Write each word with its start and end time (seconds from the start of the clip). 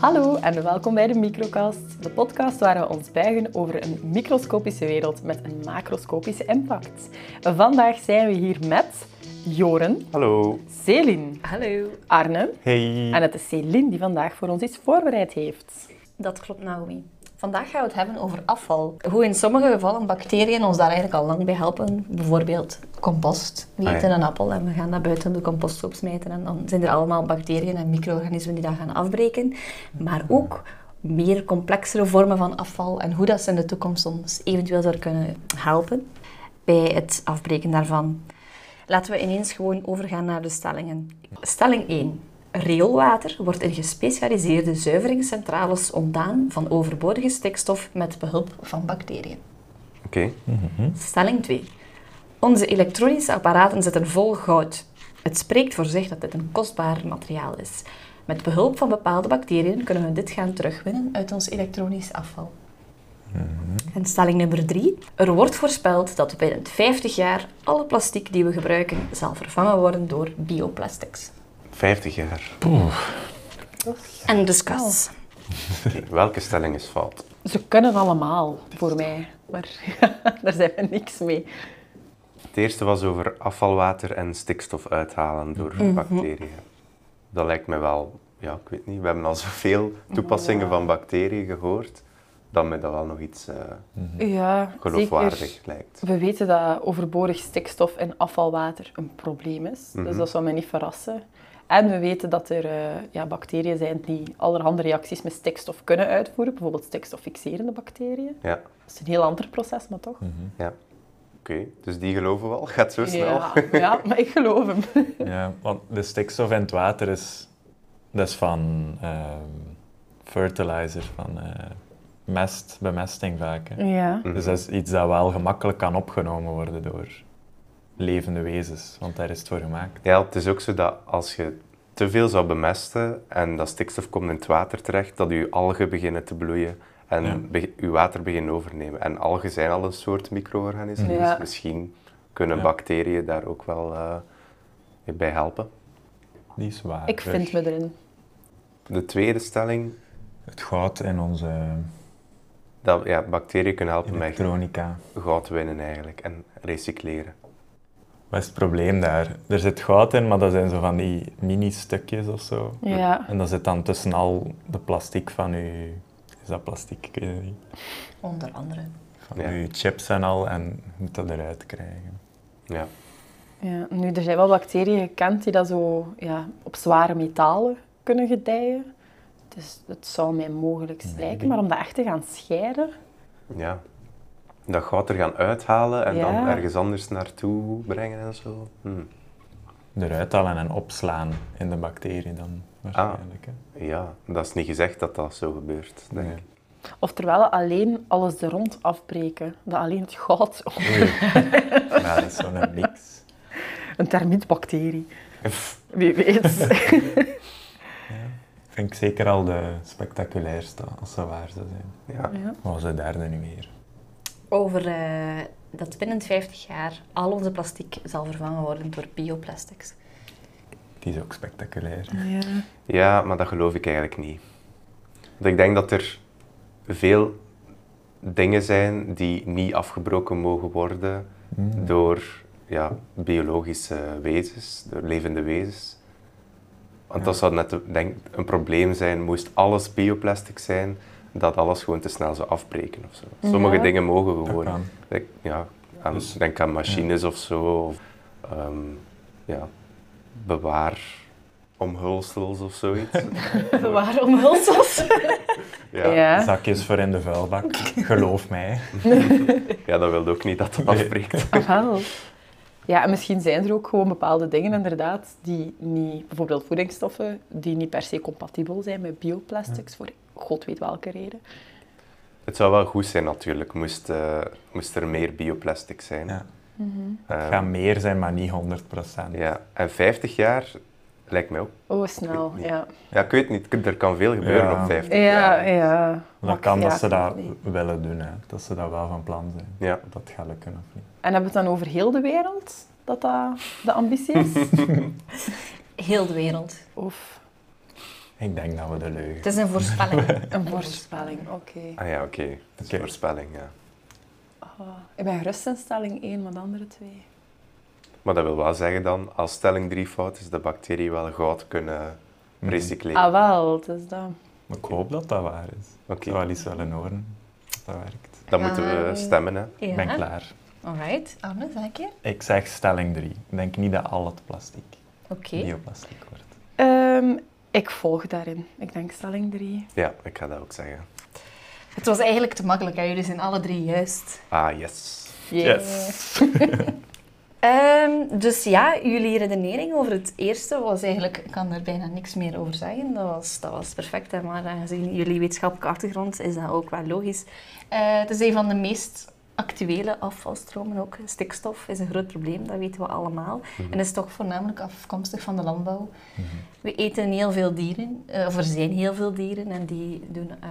Hallo 0.00 0.36
en 0.36 0.62
welkom 0.62 0.94
bij 0.94 1.06
de 1.06 1.18
Microcast, 1.18 2.02
de 2.02 2.10
podcast 2.10 2.58
waar 2.58 2.78
we 2.80 2.88
ons 2.94 3.10
buigen 3.10 3.54
over 3.54 3.82
een 3.84 4.00
microscopische 4.04 4.86
wereld 4.86 5.22
met 5.22 5.40
een 5.42 5.60
macroscopische 5.64 6.44
impact. 6.44 7.08
Vandaag 7.40 7.98
zijn 7.98 8.26
we 8.26 8.32
hier 8.32 8.56
met 8.66 9.06
Joren, 9.44 10.06
Hallo. 10.10 10.58
Celine, 10.84 11.26
Hallo. 11.40 11.88
Arne 12.06 12.50
Hey. 12.60 13.12
en 13.12 13.22
het 13.22 13.34
is 13.34 13.48
Celine 13.48 13.90
die 13.90 13.98
vandaag 13.98 14.34
voor 14.34 14.48
ons 14.48 14.62
iets 14.62 14.76
voorbereid 14.82 15.32
heeft. 15.32 15.88
Dat 16.16 16.40
klopt, 16.40 16.62
Naomi. 16.62 17.04
Vandaag 17.42 17.70
gaan 17.70 17.80
we 17.80 17.86
het 17.86 17.96
hebben 17.96 18.16
over 18.22 18.42
afval. 18.44 18.96
Hoe 19.10 19.24
in 19.24 19.34
sommige 19.34 19.72
gevallen 19.72 20.06
bacteriën 20.06 20.64
ons 20.64 20.76
daar 20.76 20.90
eigenlijk 20.90 21.16
al 21.16 21.26
lang 21.26 21.44
bij 21.44 21.54
helpen. 21.54 22.06
Bijvoorbeeld 22.08 22.78
compost. 23.00 23.68
We 23.74 23.88
Ah, 23.88 23.94
eten 23.94 24.10
een 24.10 24.22
appel 24.22 24.52
en 24.52 24.64
we 24.64 24.72
gaan 24.72 24.90
dat 24.90 25.02
buiten 25.02 25.32
de 25.32 25.40
composthoop 25.40 25.94
smijten. 25.94 26.30
En 26.30 26.44
dan 26.44 26.62
zijn 26.66 26.82
er 26.82 26.90
allemaal 26.90 27.22
bacteriën 27.22 27.76
en 27.76 27.90
micro-organismen 27.90 28.54
die 28.54 28.64
dat 28.64 28.74
gaan 28.78 28.94
afbreken. 28.94 29.54
Maar 29.98 30.24
ook 30.28 30.62
meer 31.00 31.44
complexere 31.44 32.06
vormen 32.06 32.36
van 32.38 32.56
afval 32.56 33.00
en 33.00 33.12
hoe 33.12 33.26
dat 33.26 33.40
ze 33.40 33.50
in 33.50 33.56
de 33.56 33.64
toekomst 33.64 34.06
ons 34.06 34.40
eventueel 34.44 34.82
zou 34.82 34.98
kunnen 34.98 35.36
helpen 35.56 36.10
bij 36.64 36.90
het 36.94 37.20
afbreken 37.24 37.70
daarvan. 37.70 38.20
Laten 38.86 39.12
we 39.12 39.22
ineens 39.22 39.52
gewoon 39.52 39.86
overgaan 39.86 40.24
naar 40.24 40.42
de 40.42 40.48
stellingen. 40.48 41.10
Stelling 41.40 41.88
1. 41.88 42.20
Rioolwater 42.52 43.36
wordt 43.38 43.62
in 43.62 43.74
gespecialiseerde 43.74 44.74
zuiveringscentrales 44.74 45.90
ontdaan 45.90 46.46
van 46.48 46.70
overbodige 46.70 47.28
stikstof 47.28 47.88
met 47.92 48.18
behulp 48.18 48.48
van 48.60 48.84
bacteriën. 48.86 49.38
Oké. 50.04 50.30
Stelling 50.98 51.42
2. 51.42 51.64
Onze 52.38 52.66
elektronische 52.66 53.34
apparaten 53.34 53.82
zitten 53.82 54.06
vol 54.06 54.32
goud. 54.34 54.84
Het 55.22 55.38
spreekt 55.38 55.74
voor 55.74 55.84
zich 55.84 56.08
dat 56.08 56.20
dit 56.20 56.34
een 56.34 56.48
kostbaar 56.52 57.00
materiaal 57.06 57.56
is. 57.56 57.82
Met 58.24 58.42
behulp 58.42 58.78
van 58.78 58.88
bepaalde 58.88 59.28
bacteriën 59.28 59.84
kunnen 59.84 60.04
we 60.04 60.12
dit 60.12 60.30
gaan 60.30 60.52
terugwinnen 60.52 61.08
uit 61.12 61.32
ons 61.32 61.50
elektronisch 61.50 62.12
afval. 62.12 62.52
En 63.94 64.04
stelling 64.04 64.38
nummer 64.38 64.66
3. 64.66 64.98
Er 65.14 65.32
wordt 65.32 65.54
voorspeld 65.54 66.16
dat 66.16 66.36
binnen 66.36 66.66
50 66.66 67.14
jaar 67.14 67.48
alle 67.64 67.84
plastic 67.84 68.32
die 68.32 68.44
we 68.44 68.52
gebruiken 68.52 69.08
zal 69.10 69.34
vervangen 69.34 69.78
worden 69.78 70.08
door 70.08 70.30
bioplastics. 70.36 71.30
50 71.72 72.14
jaar. 72.14 72.50
En 74.26 74.44
discuss. 74.44 75.10
Oké, 75.86 76.02
Welke 76.14 76.40
stelling 76.40 76.74
is 76.74 76.84
fout? 76.86 77.24
Ze 77.44 77.64
kunnen 77.64 77.94
allemaal 77.94 78.58
voor 78.76 78.94
mij, 78.94 79.28
maar 79.50 79.68
daar 80.42 80.52
zijn 80.52 80.72
we 80.76 80.86
niks 80.90 81.18
mee. 81.18 81.46
Het 82.40 82.56
eerste 82.56 82.84
was 82.84 83.02
over 83.02 83.34
afvalwater 83.38 84.12
en 84.12 84.34
stikstof 84.34 84.88
uithalen 84.88 85.52
door 85.52 85.74
bacteriën. 85.94 86.50
Dat 87.30 87.46
lijkt 87.46 87.66
me 87.66 87.78
wel, 87.78 88.20
ja, 88.38 88.52
ik 88.52 88.68
weet 88.68 88.86
niet. 88.86 89.00
We 89.00 89.06
hebben 89.06 89.24
al 89.24 89.34
zoveel 89.34 89.92
toepassingen 90.12 90.68
van 90.68 90.86
bacteriën 90.86 91.46
gehoord, 91.46 92.02
dat 92.50 92.64
me 92.64 92.78
dat 92.78 92.92
wel 92.92 93.04
nog 93.04 93.20
iets 93.20 93.48
eh, 93.48 94.28
Ja, 94.28 94.74
geloofwaardig 94.80 95.38
zeker. 95.38 95.62
lijkt. 95.64 96.00
We 96.00 96.18
weten 96.18 96.46
dat 96.46 96.82
overbodig 96.82 97.38
stikstof 97.38 97.96
in 97.98 98.14
afvalwater 98.18 98.90
een 98.94 99.10
probleem 99.14 99.66
is, 99.66 99.90
dus 99.92 100.16
dat 100.16 100.28
zou 100.30 100.44
mij 100.44 100.52
niet 100.52 100.66
verrassen. 100.66 101.22
En 101.72 101.90
we 101.90 101.98
weten 101.98 102.30
dat 102.30 102.48
er 102.48 102.64
eh, 102.64 102.72
ja, 103.10 103.26
bacteriën 103.26 103.76
zijn 103.76 104.00
die 104.00 104.34
allerhande 104.36 104.82
reacties 104.82 105.22
met 105.22 105.32
stikstof 105.32 105.84
kunnen 105.84 106.06
uitvoeren, 106.06 106.54
bijvoorbeeld 106.54 106.84
stikstoffixerende 106.84 107.72
bacteriën. 107.72 108.36
Ja, 108.42 108.54
Dat 108.54 108.94
is 108.94 109.00
een 109.00 109.06
heel 109.06 109.22
ander 109.22 109.48
proces, 109.48 109.88
maar 109.88 110.00
toch? 110.00 110.18
ja. 110.56 110.72
Oké, 111.38 111.64
dus 111.80 111.98
die 111.98 112.14
geloven 112.14 112.48
we 112.48 112.54
al. 112.54 112.66
Gaat 112.66 112.92
zo 112.92 113.06
snel. 113.06 113.24
Ja, 113.24 113.52
ja, 113.72 114.00
maar 114.04 114.18
ik 114.18 114.28
geloof 114.28 114.66
hem. 114.66 115.04
Ja, 115.28 115.52
want 115.62 115.80
de 115.88 116.02
stikstof 116.02 116.50
in 116.50 116.60
het 116.60 116.70
water 116.70 117.08
is, 117.08 117.48
dat 118.10 118.28
is 118.28 118.34
van 118.34 118.92
ehm, 119.00 119.38
fertilizer, 120.24 121.02
van 121.14 121.40
eh, 121.40 121.70
mest, 122.24 122.78
bemesting 122.80 123.38
vaak. 123.38 123.68
Hè. 123.68 123.84
Ja. 123.84 124.20
Dus 124.22 124.44
dat 124.44 124.58
is 124.58 124.68
iets 124.68 124.90
dat 124.90 125.08
wel 125.08 125.30
gemakkelijk 125.30 125.78
kan 125.78 125.96
opgenomen 125.96 126.52
worden 126.52 126.82
door 126.82 127.08
levende 128.02 128.40
wezens, 128.40 128.96
want 129.00 129.16
daar 129.16 129.30
is 129.30 129.38
het 129.38 129.48
voor 129.48 129.58
gemaakt. 129.58 129.98
Ja, 130.02 130.24
het 130.24 130.34
is 130.34 130.46
ook 130.48 130.60
zo 130.60 130.74
dat 130.74 130.94
als 131.04 131.36
je 131.36 131.58
te 131.94 132.10
veel 132.10 132.28
zou 132.28 132.46
bemesten 132.46 133.22
en 133.28 133.56
dat 133.56 133.68
stikstof 133.68 134.08
komt 134.10 134.28
in 134.28 134.34
het 134.36 134.46
water 134.46 134.82
terecht, 134.82 135.16
dat 135.16 135.30
je 135.30 135.46
algen 135.50 135.88
beginnen 135.88 136.24
te 136.24 136.34
bloeien 136.34 136.78
en 137.08 137.24
Ja. 137.24 137.36
be- 137.50 137.72
je 137.76 137.88
water 137.88 138.22
beginnen 138.22 138.54
overnemen. 138.54 139.00
En 139.00 139.18
algen 139.18 139.50
zijn 139.50 139.70
al 139.70 139.84
een 139.84 139.92
soort 139.92 140.30
micro-organisme, 140.30 141.12
Ja. 141.12 141.28
dus 141.30 141.38
misschien 141.38 141.94
kunnen 142.32 142.56
Ja. 142.56 142.62
bacteriën 142.62 143.24
daar 143.24 143.44
ook 143.44 143.62
wel 143.64 143.94
eh, 143.94 144.16
bij 145.04 145.30
helpen. 145.30 145.70
Die 146.56 146.66
is 146.68 146.82
waar. 146.82 147.08
Ik 147.08 147.20
vind 147.20 147.52
me 147.52 147.66
erin. 147.66 147.92
De 148.86 149.04
tweede 149.04 149.38
stelling, 149.38 149.92
Het 150.44 150.62
goud 150.62 151.00
in 151.00 151.20
onze 151.20 151.50
dat 152.82 153.04
ja, 153.04 153.22
bacteriën 153.22 153.74
kunnen 153.74 153.94
helpen 153.94 154.12
met 154.12 154.22
elektronica. 154.22 154.96
goud 155.18 155.48
winnen 155.48 155.80
eigenlijk 155.80 156.20
en 156.20 156.44
recycleren. 156.60 157.34
Wat 158.32 158.40
is 158.40 158.46
het 158.46 158.54
probleem 158.56 159.00
daar? 159.00 159.36
Er 159.46 159.58
zit 159.58 159.80
goud 159.80 160.14
in, 160.14 160.28
maar 160.28 160.38
dat 160.38 160.52
zijn 160.52 160.68
zo 160.68 160.80
van 160.80 160.96
die 160.96 161.32
mini-stukjes 161.38 162.26
of 162.26 162.40
zo. 162.40 162.74
Ja. 162.80 163.28
En 163.28 163.38
dat 163.38 163.48
zit 163.48 163.64
dan 163.64 163.82
tussen 163.82 164.12
al 164.12 164.54
de 164.66 164.78
plastic 164.78 165.30
van 165.30 165.52
uw... 165.52 165.88
Is 166.42 166.48
dat 166.48 166.64
plastic? 166.64 167.06
Ik 167.06 167.22
weet 167.22 167.34
het 167.34 167.42
niet. 167.44 167.54
Onder 168.20 168.50
andere. 168.52 168.80
Van 169.18 169.36
Ja. 169.40 169.48
uw 169.48 169.66
chips 169.72 170.08
en 170.08 170.22
al, 170.22 170.48
en 170.48 170.62
je 170.62 170.92
moet 170.96 171.14
dat 171.14 171.30
eruit 171.30 171.66
krijgen. 171.66 172.20
Ja. 172.64 172.86
ja. 173.58 173.86
Nu, 173.90 174.10
er 174.10 174.22
zijn 174.22 174.36
wel 174.36 174.48
bacteriën 174.48 174.98
gekend 175.00 175.42
die 175.42 175.52
dat 175.52 175.66
zo 175.66 176.12
ja, 176.18 176.46
op 176.62 176.76
zware 176.76 177.14
metalen 177.14 177.76
kunnen 178.02 178.26
gedijen. 178.26 178.94
Dus 179.54 179.80
het 179.86 180.06
zou 180.06 180.34
mij 180.34 180.48
mogelijk 180.48 181.04
lijken, 181.16 181.48
maar 181.48 181.58
om 181.58 181.68
dat 181.68 181.78
echt 181.78 181.94
te 181.94 182.02
gaan 182.02 182.22
scheiden... 182.30 182.88
ja. 183.56 183.80
Dat 184.66 184.82
goud 184.82 185.08
er 185.08 185.14
gaan 185.14 185.34
uithalen 185.34 186.06
en 186.06 186.18
dan 186.18 186.46
ergens 186.48 186.74
anders 186.74 187.08
naartoe 187.08 187.82
brengen 187.84 188.20
en 188.20 188.34
zo. 188.34 188.68
Hm. 188.82 188.88
Eruit 190.02 190.32
halen 190.32 190.56
en 190.56 190.70
opslaan 190.70 191.30
in 191.58 191.70
de 191.70 191.76
bacterie 191.76 192.32
dan 192.32 192.62
waarschijnlijk. 192.80 193.46
hè. 193.72 193.84
Ja, 193.84 194.14
dat 194.26 194.46
is 194.46 194.52
niet 194.52 194.66
gezegd 194.66 194.98
dat 195.00 195.14
dat 195.14 195.34
zo 195.34 195.52
gebeurt, 195.52 196.02
denk 196.12 196.26
Nee. 196.26 196.36
ik. 196.36 196.42
Oftewel 196.98 197.44
alleen 197.44 198.04
alles 198.08 198.42
er 198.42 198.50
rond 198.50 198.78
afbreken. 198.80 199.54
Dat 199.62 199.78
alleen 199.78 200.00
het 200.00 200.12
goud... 200.14 200.62
Ja, 201.90 202.14
dat 202.14 202.24
is 202.24 202.36
zo'n 202.36 202.74
mix. 202.74 203.22
Een 203.96 204.06
termietbacterie. 204.08 205.06
Wie 205.90 206.14
weet. 206.14 206.46
Vind 208.68 208.88
ik 208.90 208.94
zeker 208.94 209.28
al 209.28 209.44
de 209.44 209.72
spectaculairste, 209.82 210.82
als 211.00 211.12
ze 211.14 211.26
waar 211.26 211.48
zou 211.54 211.66
zijn. 211.68 212.18
Ja. 212.18 212.30
ja. 212.44 212.54
Was 212.62 212.82
de 212.82 212.94
derde 212.94 213.24
nu 213.28 213.40
weer? 213.40 213.68
Over 214.52 214.86
eh, 214.86 215.40
dat 215.70 215.98
binnen 215.98 216.20
50 216.20 216.66
jaar 216.66 217.02
al 217.12 217.30
onze 217.30 217.50
plastic 217.50 217.96
zal 218.04 218.24
vervangen 218.24 218.62
worden 218.62 218.90
door 218.90 219.06
bioplastics. 219.14 219.94
Die 220.98 221.14
is 221.14 221.20
ook 221.20 221.32
spectaculair. 221.32 222.08
Ja. 222.28 222.40
ja, 222.84 223.22
maar 223.22 223.36
dat 223.36 223.48
geloof 223.48 223.74
ik 223.74 223.86
eigenlijk 223.86 224.16
niet. 224.16 224.40
Want 225.36 225.50
ik 225.50 225.56
denk 225.56 225.74
dat 225.74 225.90
er 225.90 226.18
veel 226.86 227.40
dingen 228.20 228.62
zijn 228.62 229.14
die 229.14 229.46
niet 229.46 229.74
afgebroken 229.74 230.36
mogen 230.36 230.70
worden 230.70 231.26
door 231.84 232.22
ja, 232.66 232.96
biologische 233.14 234.18
wezens, 234.22 234.84
door 234.90 235.02
levende 235.02 235.42
wezens. 235.42 235.96
Want 237.06 237.24
dat 237.24 237.36
zou 237.36 237.54
net 237.54 237.76
denk, 237.86 238.16
een 238.30 238.44
probleem 238.44 238.94
zijn, 238.94 239.22
moest 239.22 239.50
alles 239.54 239.94
bioplastic 239.94 240.58
zijn, 240.58 240.96
dat 241.32 241.56
alles 241.56 241.82
gewoon 241.82 242.00
te 242.00 242.08
snel 242.08 242.34
zou 242.34 242.48
afbreken 242.48 243.02
of 243.10 243.14
zo. 243.16 243.48
Sommige 243.50 243.76
Ja. 243.76 243.82
dingen 243.82 244.04
mogen 244.04 244.46
gewoon. 244.46 244.84
Denk, 245.08 245.24
ja, 245.42 245.66
aan, 246.02 246.14
Dus- 246.14 246.32
denk 246.32 246.60
aan 246.60 246.72
machines 246.72 247.24
of 247.24 247.36
zo. 247.36 247.62
Of, 247.86 247.96
ehm, 248.50 248.74
ja, 249.44 249.68
bewaar 250.46 250.98
omhulsels 251.76 252.60
of 252.60 252.72
zoiets. 252.74 253.18
Waarom 253.92 254.38
hulsels? 254.38 255.04
ja. 255.90 256.12
Ja. 256.12 256.42
Zakjes 256.42 256.84
voor 256.84 256.98
in 256.98 257.10
de 257.10 257.20
vuilbak, 257.20 257.76
geloof 258.10 258.48
mij. 258.48 258.80
ja, 259.86 259.98
dat 259.98 260.10
wil 260.10 260.26
ook 260.26 260.44
niet 260.44 260.58
dat 260.58 260.76
het 260.76 260.86
afbreekt. 260.86 261.46
Ah. 261.50 261.96
Ja, 262.86 263.02
en 263.02 263.10
misschien 263.10 263.40
zijn 263.40 263.64
er 263.66 263.72
ook 263.72 263.86
gewoon 263.88 264.08
bepaalde 264.08 264.48
dingen 264.48 264.72
inderdaad 264.72 265.36
die 265.42 265.74
niet, 265.78 266.28
bijvoorbeeld 266.28 266.64
voedingsstoffen, 266.66 267.40
die 267.48 267.76
niet 267.76 267.90
per 267.90 268.02
se 268.02 268.20
compatibel 268.20 268.82
zijn 268.82 269.00
met 269.00 269.18
bioplastics, 269.18 269.96
voor 269.96 270.08
god 270.42 270.64
weet 270.64 270.78
welke 270.78 271.10
reden. 271.10 271.40
Het 272.44 272.56
zou 272.56 272.70
wel 272.70 272.84
goed 272.84 273.06
zijn 273.06 273.24
natuurlijk, 273.24 273.72
moest, 273.72 274.08
eh, 274.10 274.38
moest 274.72 274.96
er 274.96 275.06
meer 275.06 275.34
bioplastic 275.34 276.00
zijn. 276.00 276.26
Ja. 276.26 276.44
Ehm, 276.78 276.88
Het 277.40 277.50
gaat 277.52 277.64
meer 277.64 278.00
zijn, 278.00 278.18
maar 278.18 278.32
niet 278.32 278.50
100 278.50 278.88
procent. 278.88 279.34
ja. 279.36 279.60
En 279.72 279.90
50 279.90 280.36
jaar 280.36 280.70
lijkt 281.28 281.50
mij 281.50 281.60
ook. 281.60 281.70
Oh, 281.86 282.06
snel, 282.06 282.52
ja. 282.56 282.86
Ja, 283.08 283.22
ik 283.22 283.30
weet 283.30 283.48
niet, 283.48 283.86
er 283.86 283.96
kan 283.96 284.16
veel 284.16 284.32
gebeuren 284.34 284.64
Ja. 284.70 284.80
op 284.82 284.86
50 284.86 285.12
Ja, 285.18 285.22
jaar. 285.22 285.68
ja. 285.70 286.22
Dat 286.40 286.58
kan 286.60 286.80
Ja, 286.80 286.88
dat 286.88 286.98
ze 286.98 287.08
dat 287.08 287.34
willen 287.62 288.02
doen, 288.02 288.18
hè. 288.20 288.30
dat 288.46 288.62
ze 288.62 288.74
dat 288.74 288.90
wel 288.90 289.08
van 289.08 289.22
plan 289.22 289.52
zijn. 289.56 289.66
Ja. 289.78 290.00
Of 290.04 290.12
dat 290.12 290.32
gaat 290.36 290.46
lukken 290.46 290.72
of 290.72 290.94
niet. 290.94 291.04
En 291.20 291.32
hebben 291.32 291.50
we 291.52 291.58
het 291.58 291.66
dan 291.66 291.74
over 291.74 291.86
heel 291.86 292.10
de 292.10 292.20
wereld, 292.20 292.86
dat 293.04 293.20
dat 293.20 293.58
de 293.82 293.92
ambitie 293.92 294.34
is? 294.34 294.52
Heel 295.96 296.26
de 296.26 296.32
wereld. 296.34 296.76
Of 296.94 297.40
Ik 298.42 298.54
denk 298.54 298.76
dat 298.78 298.88
we 298.88 298.96
de 298.98 299.10
leugen. 299.10 299.36
Het 299.36 299.46
is 299.46 299.56
een 299.56 299.68
voorspelling. 299.68 300.28
Een 300.54 300.68
voorspelling, 300.68 301.38
oké. 301.50 301.80
Ah 301.94 302.08
ja, 302.08 302.22
oké. 302.22 302.42
Het 302.42 302.58
is 302.78 302.86
Oké. 302.86 302.94
een 302.94 303.00
voorspelling, 303.00 303.48
ja. 303.54 303.70
Ah, 304.58 304.80
ik 305.14 305.24
ben 305.24 305.38
gerust 305.38 305.66
in 305.66 305.76
stelling 305.76 306.22
1, 306.22 306.42
maar 306.42 306.52
de 306.52 306.58
andere 306.58 306.86
twee. 306.86 307.22
Maar 308.22 308.34
dat 308.34 308.44
wil 308.44 308.56
wel 308.56 308.74
zeggen 308.74 309.02
dan, 309.02 309.30
als 309.36 309.52
stelling 309.52 309.90
3 309.90 310.06
fout 310.06 310.38
is, 310.38 310.50
de 310.50 310.58
bacterie 310.58 311.10
wel 311.10 311.32
goud 311.32 311.68
kunnen 311.68 312.16
Mhm. 312.58 312.70
recycleren. 312.70 313.22
Ah, 313.22 313.32
wel, 313.32 313.72
het 313.72 313.88
is 313.88 314.08
dat. 314.08 314.28
Maar 314.66 314.78
ik 314.78 314.84
hoop 314.84 315.10
dat 315.10 315.28
dat 315.28 315.42
waar 315.42 315.68
is. 315.80 315.86
Oké, 316.06 316.18
Ik 316.18 316.22
zou 316.24 316.36
wel 316.38 316.48
eens 316.48 316.62
willen 316.62 316.90
horen 316.90 317.26
of 317.68 317.82
dat 317.84 317.94
werkt. 317.94 318.38
dan 318.48 318.60
moeten 318.62 318.84
we 318.84 319.14
stemmen, 319.14 319.54
hè. 319.54 319.64
Ik 319.76 319.96
ben 319.96 320.08
klaar. 320.14 320.52
Alright. 320.82 321.36
Anne, 321.40 321.68
zeg 321.74 321.88
je? 321.96 322.08
Ik 322.20 322.42
zeg 322.42 322.66
stelling 322.66 323.14
3. 323.14 323.28
Ik 323.30 323.34
denk 323.48 323.76
niet 323.76 323.92
dat 323.92 324.10
al 324.10 324.26
het 324.26 324.40
plastic 324.46 324.82
Oké. 325.28 325.62
bioplastic 325.62 326.16
wordt. 326.28 326.44
Ehm, 326.74 327.36
ik 327.72 327.90
volg 327.90 328.26
daarin. 328.26 328.66
Ik 328.78 328.92
denk 328.92 329.12
stelling 329.12 329.50
3. 329.50 329.86
Ja, 329.94 330.14
ik 330.22 330.38
ga 330.38 330.46
dat 330.46 330.60
ook 330.60 330.72
zeggen. 330.72 331.04
Het 331.94 332.06
was 332.06 332.18
eigenlijk 332.18 332.52
te 332.52 332.64
makkelijk, 332.64 332.96
hè? 332.96 333.02
jullie 333.02 333.24
zijn 333.24 333.40
alle 333.40 333.60
drie 333.60 333.84
juist. 333.84 334.40
Ah, 334.48 334.78
yes. 334.78 335.26
Yes. 335.48 335.84
Ehm, 337.62 338.38
dus 338.38 338.64
ja, 338.64 338.98
jullie 339.02 339.38
redenering 339.38 339.94
over 339.94 340.12
het 340.12 340.32
eerste 340.36 340.78
was 340.80 341.02
eigenlijk, 341.02 341.36
ik 341.38 341.50
kan 341.50 341.72
er 341.72 341.82
bijna 341.82 342.06
niks 342.06 342.34
meer 342.34 342.58
over 342.58 342.74
zeggen. 342.74 343.14
Dat 343.14 343.24
was, 343.24 343.60
dat 343.60 343.70
was 343.70 343.94
perfect, 343.94 344.30
hè? 344.30 344.42
maar 344.42 344.66
aangezien 344.66 345.14
jullie 345.14 345.38
wetenschappelijke 345.38 345.88
achtergrond 345.88 346.40
is 346.40 346.54
dat 346.54 346.70
ook 346.70 346.90
wel 346.90 347.06
logisch. 347.06 347.44
Eh, 347.88 348.18
het 348.18 348.30
is 348.30 348.40
een 348.40 348.52
van 348.52 348.68
de 348.68 348.74
meest 348.74 349.32
actuele 349.54 350.18
afvalstromen 350.18 350.96
ook. 350.98 351.16
Stikstof 351.24 351.88
is 351.88 351.98
een 351.98 352.08
groot 352.08 352.26
probleem, 352.26 352.66
dat 352.66 352.78
weten 352.78 353.00
we 353.00 353.06
allemaal. 353.06 353.60
En 353.90 353.98
is 353.98 354.12
toch 354.12 354.32
voornamelijk 354.32 354.80
afkomstig 354.80 355.40
van 355.40 355.56
de 355.56 355.62
landbouw. 355.62 356.10
We 356.80 356.94
eten 356.94 357.30
heel 357.30 357.52
veel 357.52 357.74
dieren, 357.74 358.22
eh, 358.26 358.46
of 358.46 358.56
er 358.56 358.64
zijn 358.64 358.92
heel 358.92 359.14
veel 359.14 359.34
dieren 359.34 359.70
en 359.70 359.86
die, 359.86 360.22
doen, 360.28 360.50
eh, 360.60 360.68